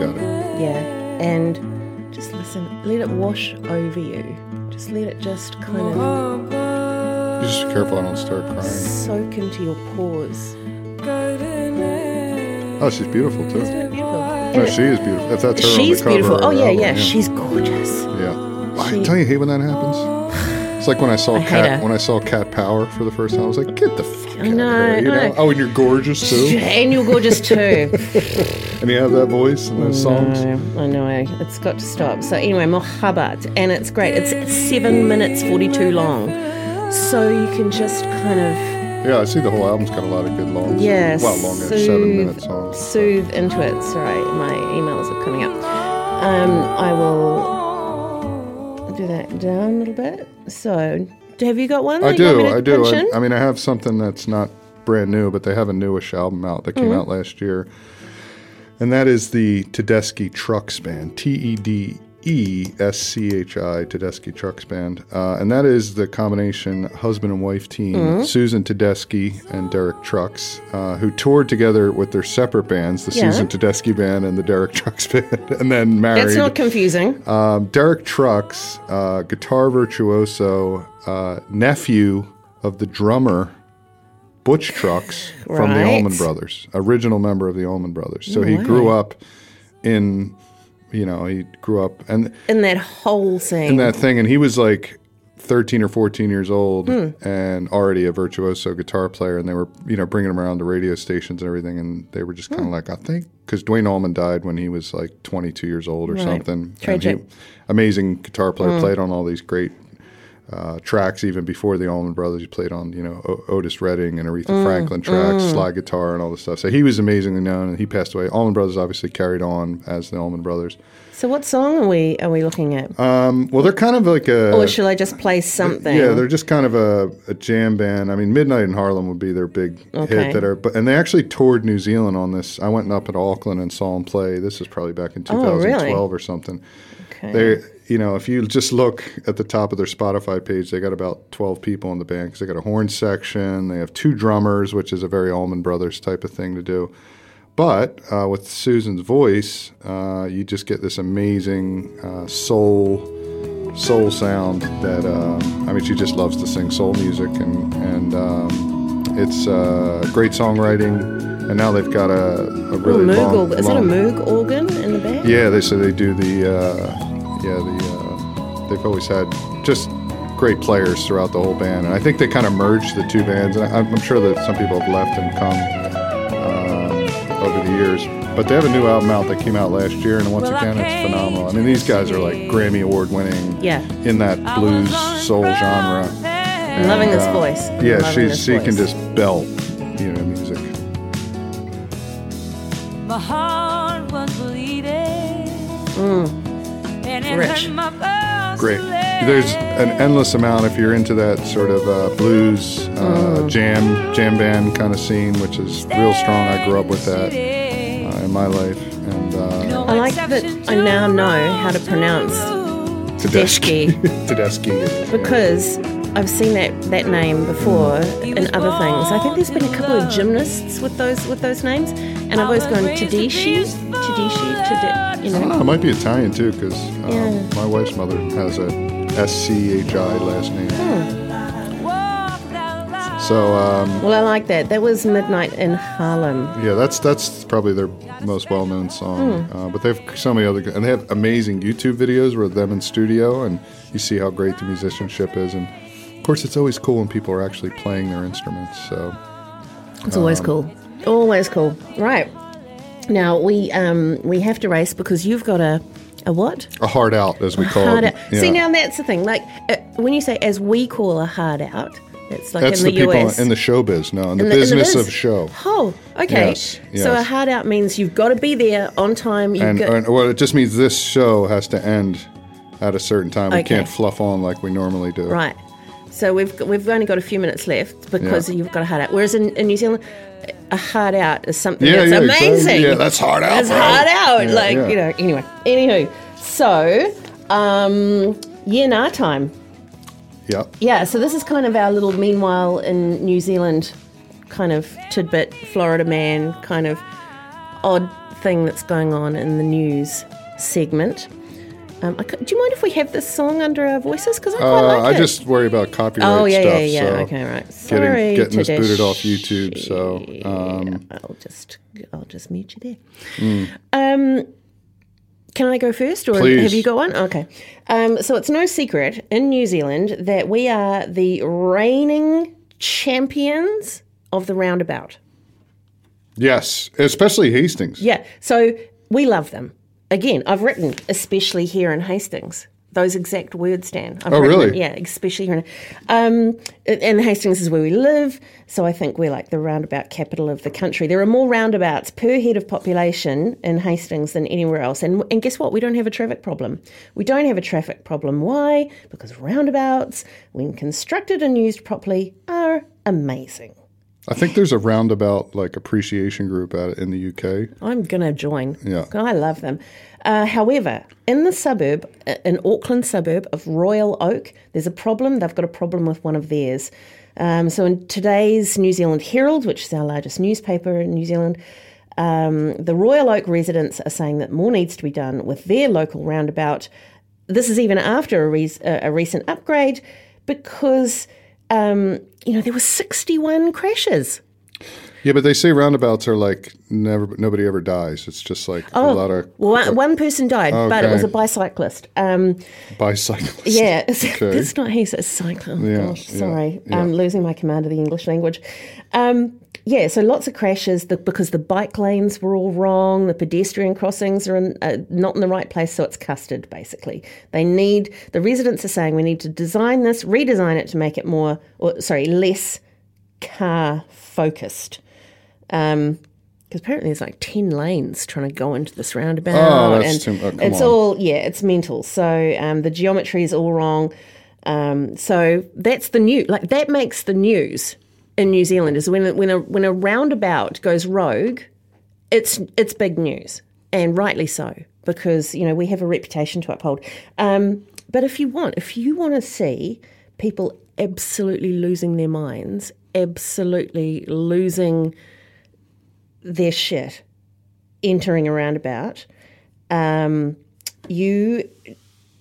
[0.00, 0.60] Got it.
[0.60, 0.78] Yeah,
[1.20, 2.66] and just listen.
[2.84, 4.36] Let it wash over you.
[4.70, 6.42] Just let it just kind of
[7.42, 8.62] You just be careful I don't start crying.
[8.62, 10.56] soak into your pores.
[12.80, 13.60] Oh, she's beautiful too.
[13.60, 13.96] Beautiful?
[13.96, 15.32] No, And she is beautiful.
[15.32, 16.44] If that's her on she's the cover beautiful.
[16.44, 18.02] Oh yeah, uh, album, yeah, she's gorgeous.
[18.04, 18.72] Yeah.
[18.78, 19.96] I She- tell you, I hate when that happens.
[20.84, 23.36] It's like when I saw I Cat when I saw Cat Power for the first
[23.36, 23.44] time.
[23.44, 24.98] I was like, get the fuck out know, of here.
[24.98, 25.34] You know?
[25.38, 26.58] Oh, and you're gorgeous too.
[26.60, 27.56] And you're gorgeous too.
[28.82, 30.40] and you have that voice and those songs.
[30.40, 31.08] I know.
[31.40, 32.22] It's got to stop.
[32.22, 34.12] So anyway, Mohabbat, and it's great.
[34.12, 36.28] It's seven minutes forty-two long,
[36.92, 40.26] so you can just kind of Yeah, I see the whole album's got a lot
[40.26, 42.76] of good long yeah, Well, long soothe, seven minute songs.
[42.76, 43.82] soothe into it.
[43.84, 45.54] Sorry, my emails are coming up.
[46.22, 47.53] Um, I will
[48.96, 50.28] do that down a little bit.
[50.48, 51.06] So,
[51.40, 52.02] have you got one?
[52.04, 52.84] I me do, I do.
[52.86, 53.10] I.
[53.14, 54.50] I mean, I have something that's not
[54.84, 57.00] brand new, but they have a newish album out that came Mm-hmm.
[57.00, 57.66] out last year,
[58.80, 61.16] and that is the Tedeschi Trucks Band.
[61.16, 65.94] T E D E S C H I Tedeschi Trucks Band, uh, and that is
[65.94, 68.24] the combination husband and wife team Mm-hmm.
[68.24, 73.30] Susan Tedeschi and Derek Trucks, uh, who toured together with their separate bands, the Yeah.
[73.30, 75.26] Susan Tedeschi Band and the Derek Trucks Band,
[75.60, 76.22] and then married.
[76.24, 77.22] That's not confusing.
[77.28, 82.26] Um, Derek Trucks, uh, guitar virtuoso, uh, nephew
[82.62, 83.50] of the drummer
[84.44, 85.86] Butch Trucks from the Right.
[85.86, 88.26] Allman Brothers, original member of the Allman Brothers.
[88.32, 89.14] So he grew up
[89.82, 90.34] in,
[90.94, 93.70] you know, he grew up and In that whole scene.
[93.72, 94.98] in that thing, and he was like
[95.38, 97.08] 13 or 14 years old Hmm.
[97.26, 99.36] and already a virtuoso guitar player.
[99.36, 101.78] And they were, you know, bringing him around to radio stations and everything.
[101.78, 102.54] And they were just Hmm.
[102.54, 105.86] kind of like, I think, because Duane Allman died when he was like 22 years
[105.86, 106.22] old or Right.
[106.24, 106.54] something.
[106.54, 107.18] And Tragic.
[107.18, 107.24] he-
[107.68, 108.78] amazing guitar player, Hmm.
[108.80, 109.72] played on all these great
[110.52, 112.42] uh, tracks even before the Allman Brothers.
[112.42, 116.12] He played on, you know, o- Otis Redding and Aretha Mm, Franklin tracks, slide guitar,
[116.14, 116.58] and all this stuff.
[116.58, 118.28] So he was amazingly known, and he passed away.
[118.28, 120.76] Allman Brothers obviously carried on as the Allman Brothers.
[121.12, 122.98] so, what song are we are we looking at?
[123.00, 124.52] Um, well, they're kind of like a.
[124.52, 125.96] or shall I just play something?
[125.96, 128.12] Yeah, they're just kind of a, a jam band.
[128.12, 130.24] I mean, Midnight in Harlem would be their big Okay.
[130.24, 132.60] hit that are, but and they actually toured New Zealand on this.
[132.60, 134.38] I went up at Auckland and saw them play.
[134.40, 135.64] This is probably back in Oh, really?
[135.70, 136.60] 2012 or something.
[137.10, 137.32] Okay.
[137.32, 140.80] They, you know, if you just look at the top of their Spotify page, they
[140.80, 143.68] got about 12 people in the band because they got a horn section.
[143.68, 146.94] They have two drummers, which is a very Allman Brothers type of thing to do.
[147.56, 153.10] But uh, with Susan's voice, uh, you just get this amazing uh, soul
[153.76, 155.36] soul sound that uh,
[155.68, 160.32] I mean, she just loves to sing soul music, and and um, it's uh, great
[160.32, 161.22] songwriting.
[161.48, 163.58] And now they've got a, a Oh, really Moog long, organ.
[163.58, 165.24] Is it a Moog organ in the back?
[165.26, 167.13] yeah, they so they do the uh,
[167.44, 169.30] yeah the uh, they've always had
[169.64, 169.90] just
[170.36, 173.22] great players throughout the whole band, and I think they kind of merged the two
[173.22, 173.56] bands.
[173.56, 175.56] And I'm, I'm sure that some people have left and come
[176.34, 178.04] um, over the years,
[178.36, 180.76] but they have a new album out that came out last year, and once again,
[180.78, 181.48] it's phenomenal.
[181.48, 183.80] I mean, these guys are like Grammy award winning Yeah.
[184.02, 184.90] in that blues
[185.26, 186.08] soul genre.
[186.24, 187.68] I'm loving this Uh, voice.
[187.82, 189.46] Yeah, loving she's this she can just belt
[190.00, 190.58] you know music.
[193.06, 194.90] My heart was bleeding.
[195.96, 196.43] And it
[197.22, 197.66] Rich.
[197.66, 198.80] hurt my pulse Great.
[198.80, 204.36] There's an endless amount if you're into that sort of uh, blues uh, jam jam
[204.36, 206.48] band kind of scene, which is real strong.
[206.48, 207.32] I grew up with that.
[207.32, 208.80] In my life.
[209.08, 212.32] And uh, I like that I now know how to pronounce
[213.22, 213.92] Tedeschi
[214.26, 215.10] Tedeschi.
[215.10, 215.78] because
[216.16, 219.10] I've seen that, that name before in other things.
[219.10, 222.46] I think there's been a couple of gymnasts with those with those names, and I've
[222.46, 223.64] always gone Tedeschi,
[224.14, 225.60] Tede, you I don't know, know.
[225.60, 227.48] it might be Italian too, because um, Yeah.
[227.56, 228.68] my wife's mother has a
[229.18, 230.70] S C H I last name.
[230.70, 231.24] Hmm.
[233.20, 234.68] So um, Well, I like that.
[234.68, 236.44] That was Midnight in Harlem.
[236.62, 237.88] yeah, that's that's probably their
[238.22, 239.44] most well-known song.
[239.44, 239.56] Hmm.
[239.56, 242.70] Uh, but they have so many other, and they have amazing YouTube videos where them
[242.70, 243.58] in studio, and
[243.92, 245.54] you see how great the musicianship is.
[245.54, 245.66] And
[246.18, 248.78] of course, it's always cool when people are actually playing their instruments.
[248.88, 249.14] So
[250.06, 250.70] It's always Um, cool.
[251.06, 251.74] Always cool.
[251.98, 252.28] Right.
[253.08, 255.80] Now we um we have to race because you've got a
[256.26, 256.66] a what?
[256.80, 258.14] a hard out, as we call hard it.
[258.14, 258.30] out.
[258.32, 259.24] See now that's the thing.
[259.24, 261.98] Like uh, when you say as we call a hard out,
[262.30, 263.38] it's like that's in the, the, people US.
[263.38, 265.06] in the showbiz, no, in the In the- in the business biz.
[265.06, 265.50] of show.
[265.66, 266.48] Oh, okay.
[266.48, 267.26] Yes, So a yes.
[267.26, 269.54] hard out means you've got to be there on time.
[269.54, 272.18] And, got, and well, it just means this show has to end
[272.80, 273.52] at a certain time.
[273.52, 275.24] We can't fluff on like we normally do.
[275.28, 275.54] right.
[276.14, 278.54] So we've got- we've only got a few minutes left because Yeah.
[278.56, 279.12] you've got a hard out.
[279.12, 280.00] Whereas in, in New Zealand,
[280.70, 282.54] a hard out is something Yeah, that's yeah, amazing.
[282.54, 282.82] exactly.
[282.84, 283.50] Yeah, that's hard out.
[283.50, 283.78] That's bro.
[283.78, 284.46] hard out.
[284.48, 284.86] Yeah, like yeah.
[284.88, 285.12] you know.
[285.18, 285.44] Anyway.
[285.66, 286.08] Anywho.
[286.40, 287.12] So
[287.50, 289.50] um, yeah, nah time.
[290.48, 290.76] Yep.
[290.80, 293.92] Yeah, so this is kind of our little meanwhile in New Zealand
[294.50, 296.98] kind of tidbit, Florida man kind of
[297.82, 298.08] odd
[298.40, 300.24] thing that's going on in the news
[300.58, 301.26] segment.
[302.04, 304.38] Um, I, do you mind if we have this song under our voices?
[304.38, 305.16] Because I quite Uh, like I it.
[305.16, 306.72] just worry about copyright oh yeah, stuff.
[306.74, 307.00] yeah, yeah.
[307.00, 307.72] So okay, right.
[307.72, 309.78] Sorry, getting getting this booted off YouTube.
[309.78, 311.78] So um, I'll just
[312.12, 312.96] I'll just mute you there.
[313.38, 313.64] Hmm.
[313.94, 314.46] Um,
[315.54, 316.62] can I go first, or Please.
[316.62, 317.16] have you got one?
[317.16, 317.46] Okay.
[317.86, 324.02] Um, so it's no secret in New Zealand that we are the reigning champions
[324.32, 325.16] of the roundabout.
[326.36, 328.02] yes, especially Hastings.
[328.02, 328.24] Yeah.
[328.40, 328.76] So
[329.10, 329.72] we love them.
[330.10, 332.66] Again, I've written especially here in Hastings.
[332.92, 334.20] Those exact words, Dan.
[334.24, 334.78] I've Oh, written really?
[334.78, 335.56] Yeah, especially here.
[335.56, 335.64] In,
[336.08, 338.38] um, and Hastings is where we live,
[338.68, 341.08] so I think we're like the roundabout capital of the country.
[341.08, 345.02] There are more roundabouts per head of population in Hastings than anywhere else.
[345.02, 345.72] And, and guess what?
[345.72, 346.80] We don't have a traffic problem.
[347.16, 348.42] We don't have a traffic problem.
[348.42, 348.90] Why?
[349.10, 353.74] Because roundabouts, when constructed and used properly, are amazing.
[354.28, 357.76] I think there's a roundabout like appreciation group at in the UK.
[357.82, 358.76] I'm going to join.
[358.82, 359.04] Yeah.
[359.12, 359.78] I love them.
[360.24, 362.10] Uh, however, in the suburb,
[362.44, 365.38] in Auckland suburb of Royal Oak, there's a problem.
[365.38, 366.90] They've got a problem with one of theirs.
[367.36, 371.58] Um, so, in today's New Zealand Herald, which is our largest newspaper in New Zealand,
[372.16, 375.88] um, the Royal Oak residents are saying that more needs to be done with their
[375.88, 376.88] local roundabout.
[377.46, 380.00] This is even after a, re- a recent upgrade
[380.46, 381.26] because,
[381.70, 384.40] um, you know, there were 61 crashes.
[385.22, 388.28] Yeah, but they say roundabouts are like never nobody ever dies.
[388.28, 391.22] It's just like a lot of Oh, Well, one, one person died, but it was
[391.22, 391.32] a Okay.
[391.32, 392.08] bicyclist.
[392.16, 392.56] Um,
[392.98, 393.66] bicyclists.
[393.66, 394.62] Yeah, it's, Okay.
[394.76, 395.82] not he's a cyclist.
[395.82, 397.00] Oh, Yeah, gosh, yeah, sorry, yeah.
[397.00, 398.60] I'm losing my command of the English language.
[399.14, 403.26] Um, yeah, so lots of crashes the, because the bike lanes were all wrong.
[403.26, 407.22] The pedestrian crossings are in, uh, not in the right place, so it's custard basically.
[407.52, 411.18] They need the residents are saying we need to design this, redesign it to make
[411.18, 412.80] it more, or sorry, less
[413.42, 415.00] car focused.
[415.70, 416.18] Um,
[416.68, 419.54] because apparently there's like 10 lanes trying to go into this roundabout.
[419.54, 420.88] Oh, that's and too- oh, it's on.
[420.88, 422.02] all, yeah, it's mental.
[422.02, 424.12] So um, the geometry is all wrong.
[424.66, 427.96] Um, so that's the new, like that makes the news
[428.36, 431.60] in New Zealand is when, when, a, when a roundabout goes rogue,
[432.30, 433.62] it's, it's big news
[433.92, 434.74] and rightly so
[435.04, 437.00] because, you know, we have a reputation to uphold.
[437.38, 440.00] Um, but if you want, if you want to see
[440.38, 445.14] people absolutely losing their minds, absolutely losing
[446.42, 447.22] their shit
[448.02, 449.26] entering a roundabout,
[449.90, 450.56] um,
[451.08, 451.68] you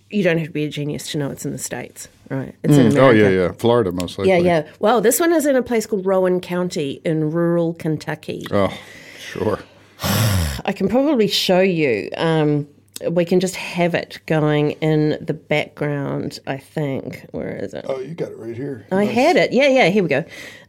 [0.10, 2.56] you don't have to be a genius to know it's in the states, right?
[2.64, 3.02] It's in America.
[3.02, 3.52] Oh yeah, yeah.
[3.54, 4.34] Florida most likely.
[4.34, 4.72] Yeah, yeah.
[4.80, 8.46] Well, this one is in a place called Rowan County in rural Kentucky.
[8.52, 8.76] Oh,
[9.18, 9.60] sure.
[10.02, 12.10] I can probably show you.
[12.18, 12.68] Um,
[13.12, 17.26] we can just have it going in the background, I think.
[17.32, 17.86] Where is it?
[17.88, 18.86] Oh, you got it right here.
[18.92, 19.52] I had it.
[19.54, 20.24] Yeah, yeah, here we go.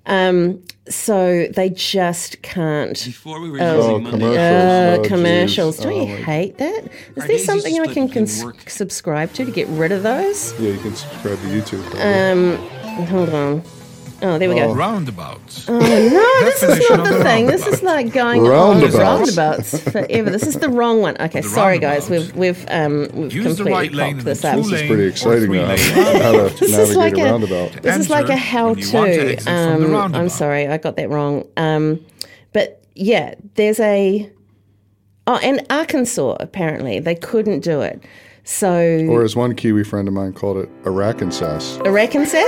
[0.07, 3.03] Um, so they just can't.
[3.05, 4.37] Before we were Oh, using Monday, commercials.
[4.39, 5.09] Uh, Oh, geez.
[5.09, 5.77] commercials.
[5.79, 6.85] Don't Oh, you my- hate that?
[7.17, 10.53] Is there something I can cons- subscribe to to get rid of those?
[10.61, 11.85] Yeah, you can subscribe to YouTube.
[12.01, 12.57] Um,
[13.07, 13.63] hold on.
[14.27, 14.73] Oh, there we go.
[14.75, 15.69] roundabouts.
[15.69, 17.47] Oh, no, this is not the the thing.
[17.47, 18.95] This is like going Roundabouts.
[18.95, 20.31] on roundabouts forever.
[20.31, 21.15] This is the wrong one.
[21.21, 24.57] Okay, The sorry guys, we've we've um we've Use completely right lane cocked this up.
[24.57, 25.67] this is pretty exciting three now.
[25.77, 27.83] How to This is like a a roundabout.
[27.83, 29.33] this is like a Enter how when you want to to.
[29.33, 31.45] exit from the Um, I'm sorry, I got that wrong.
[31.57, 32.01] Um,
[32.55, 34.31] but yeah, there's a
[35.27, 37.01] Oh, and Arkansas, apparently.
[37.01, 38.03] They couldn't do it.
[38.47, 41.79] So, Or as one Kiwi friend of mine called it, Arkansas.
[41.83, 42.41] Arkansas?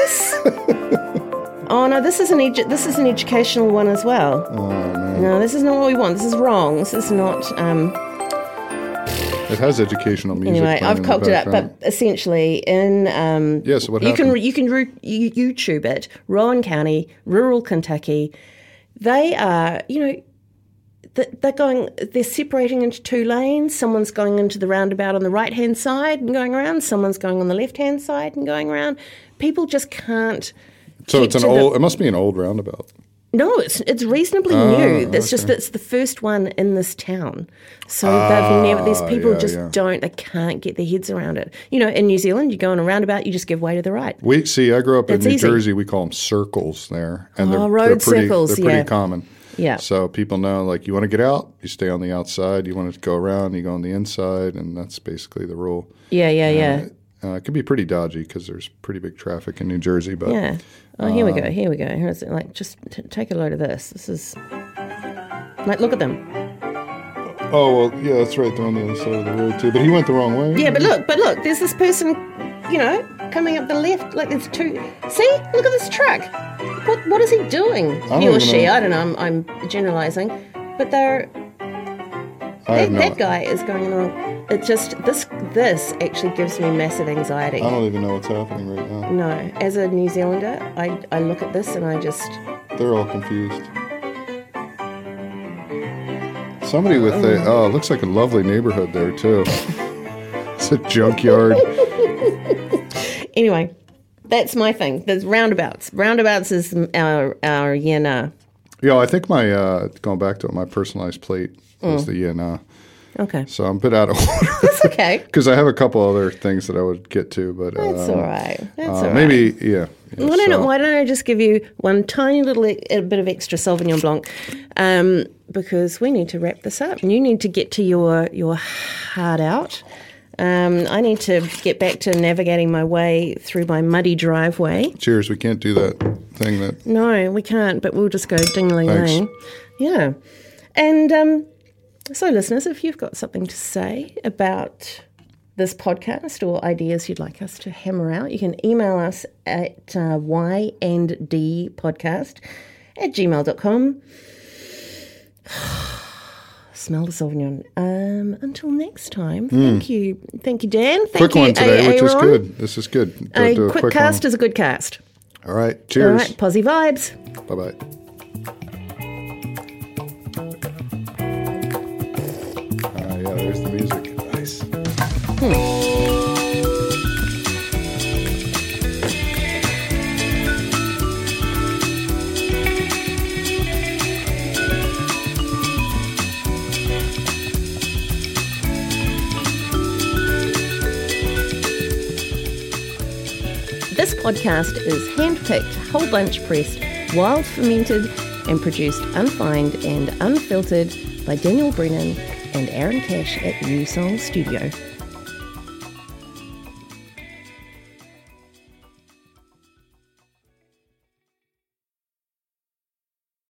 [1.69, 4.47] oh, no, this is, an edu- this is an educational one as well.
[4.51, 6.17] Oh man, No, this is not what we want.
[6.17, 6.77] This is wrong.
[6.77, 7.47] This is not.
[7.59, 7.93] Um,
[9.49, 10.57] it has educational music.
[10.57, 14.53] anyway, I've cocked it up, but essentially, in um, Yeah, so what you can you
[14.53, 16.09] can ru- you, YouTube it.
[16.27, 18.33] Rowan County, rural Kentucky.
[18.99, 20.23] They are, you know,
[21.15, 21.89] they're going.
[22.13, 23.75] They're separating into two lanes.
[23.75, 26.83] Someone's going into the roundabout on the right hand side and going around.
[26.83, 28.99] Someone's going on the left hand side and going around.
[29.39, 30.53] People just can't.
[31.07, 31.75] So it's an the- old.
[31.77, 32.87] It must be an old roundabout.
[33.33, 35.11] No, it's it's reasonably Oh, new.
[35.13, 37.51] It's just that it's the first one in this town.
[37.87, 38.83] So they've never.
[38.85, 39.69] These people Ah, yeah, just yeah.
[39.73, 40.01] don't.
[40.01, 41.53] They can't get their heads around it.
[41.71, 43.83] You know, in New Zealand, you go on a roundabout, you just give way to
[43.83, 44.17] the right.
[44.23, 44.73] We see.
[44.73, 45.47] I grew up That's in New easy.
[45.47, 45.73] Jersey.
[45.75, 48.85] We call them circles there, and they're, Oh, they're road pretty, circles, They're pretty yeah.
[48.85, 49.29] common.
[49.59, 49.77] Yeah.
[49.79, 52.67] So people know, like, you want to get out, you stay on the outside.
[52.67, 55.89] You want to go around, you go on the inside, and that's basically the rule.
[56.11, 56.87] Yeah, yeah, yeah,
[57.27, 60.15] Uh, it can be pretty dodgy because there's pretty big traffic in New Jersey.
[60.15, 60.59] But yeah.
[60.99, 61.51] Oh, here we go.
[61.51, 61.87] Here we go.
[61.89, 63.91] Here's like just t- take a load of this.
[63.91, 64.37] This is
[65.67, 66.27] like look at them.
[67.53, 68.55] oh well, yeah, that's right.
[68.57, 69.73] They're on the other side of the road too.
[69.73, 70.63] But he went the wrong way.
[70.63, 71.43] Yeah, but look, but look.
[71.43, 72.09] There's this person,
[72.71, 74.15] you know, coming up the left.
[74.15, 74.75] Like there's two.
[75.09, 76.23] See, look at this truck.
[76.87, 78.01] What what is he doing?
[78.21, 78.67] He or she?
[78.67, 78.73] know.
[78.73, 79.01] I don't know.
[79.01, 80.29] I'm, I'm generalizing,
[80.79, 81.29] but they're
[82.67, 84.47] that, that guy is going wrong.
[84.51, 87.61] It just this this actually gives me massive anxiety.
[87.63, 89.11] I don't even know what's happening right now.
[89.11, 92.29] No, as a New Zealander, I I look at this and I just
[92.77, 93.63] They're all confused.
[96.69, 99.45] Somebody with a oh, it looks like a lovely neighborhood there too.
[99.47, 101.57] it's a junkyard.
[103.37, 103.75] anyway.
[104.29, 105.05] That's my thing.
[105.05, 105.95] There's roundabouts.
[105.95, 108.33] Roundabouts is our our yena.
[108.83, 111.57] Yeah, I think my uh, going back to it, my personalized plate
[111.95, 112.07] is Mm.
[112.07, 112.41] the yin.
[112.41, 112.59] Uh,
[113.19, 115.23] Okay, so I'm a bit out of order that's okay.
[115.25, 118.17] because I have a couple other things that I would get to, but That's um,
[118.17, 118.61] all right.
[118.77, 119.15] That's uh, all right.
[119.15, 119.87] maybe yeah.
[120.19, 123.27] yeah, Why don't, why don't I just give you one tiny little a bit of
[123.27, 124.31] extra Sauvignon Blanc,
[124.77, 127.03] um, because we need to wrap this up.
[127.03, 129.83] And you need to get to your your heart out.
[130.39, 134.93] Um, I need to get back to navigating my way through my muddy driveway.
[134.99, 135.31] Cheers.
[135.31, 135.99] We can't do that
[136.35, 136.85] thing that.
[136.85, 139.29] No, we can't, but we'll just go ding ling ling.
[139.81, 140.13] Yeah.
[140.75, 141.47] And um,
[142.13, 145.03] so, listeners, if you've got something to say about
[145.57, 149.97] this podcast or ideas you'd like us to hammer out, you can email us at
[149.97, 152.41] uh, y and d podcast
[152.99, 154.03] at gmail.com.
[156.73, 157.65] Smell the Sauvignon.
[157.77, 160.21] Um, until next time, thank you.
[160.43, 161.07] Thank you, Dan.
[161.07, 161.19] Thank Hmm.
[161.19, 162.27] Quick you, one today, A- which is Aaron.
[162.29, 162.59] good.
[162.59, 163.33] This is good.
[163.33, 164.29] Go A do quick, quick cast one.
[164.29, 164.99] is a good cast.
[165.47, 165.89] All right.
[165.89, 166.07] Cheers.
[166.07, 166.37] All right.
[166.39, 167.47] posy vibes.
[167.47, 167.96] Bye bye.
[173.47, 174.17] There's the music.
[174.33, 174.59] Nice.
[193.95, 196.81] This podcast is handpicked, whole bunch pressed,
[197.15, 198.07] wild fermented,
[198.49, 200.93] and produced unfined and unfiltered
[201.25, 202.17] by Daniel Brennan
[202.57, 204.71] and Aaron Cash at New Song Studio.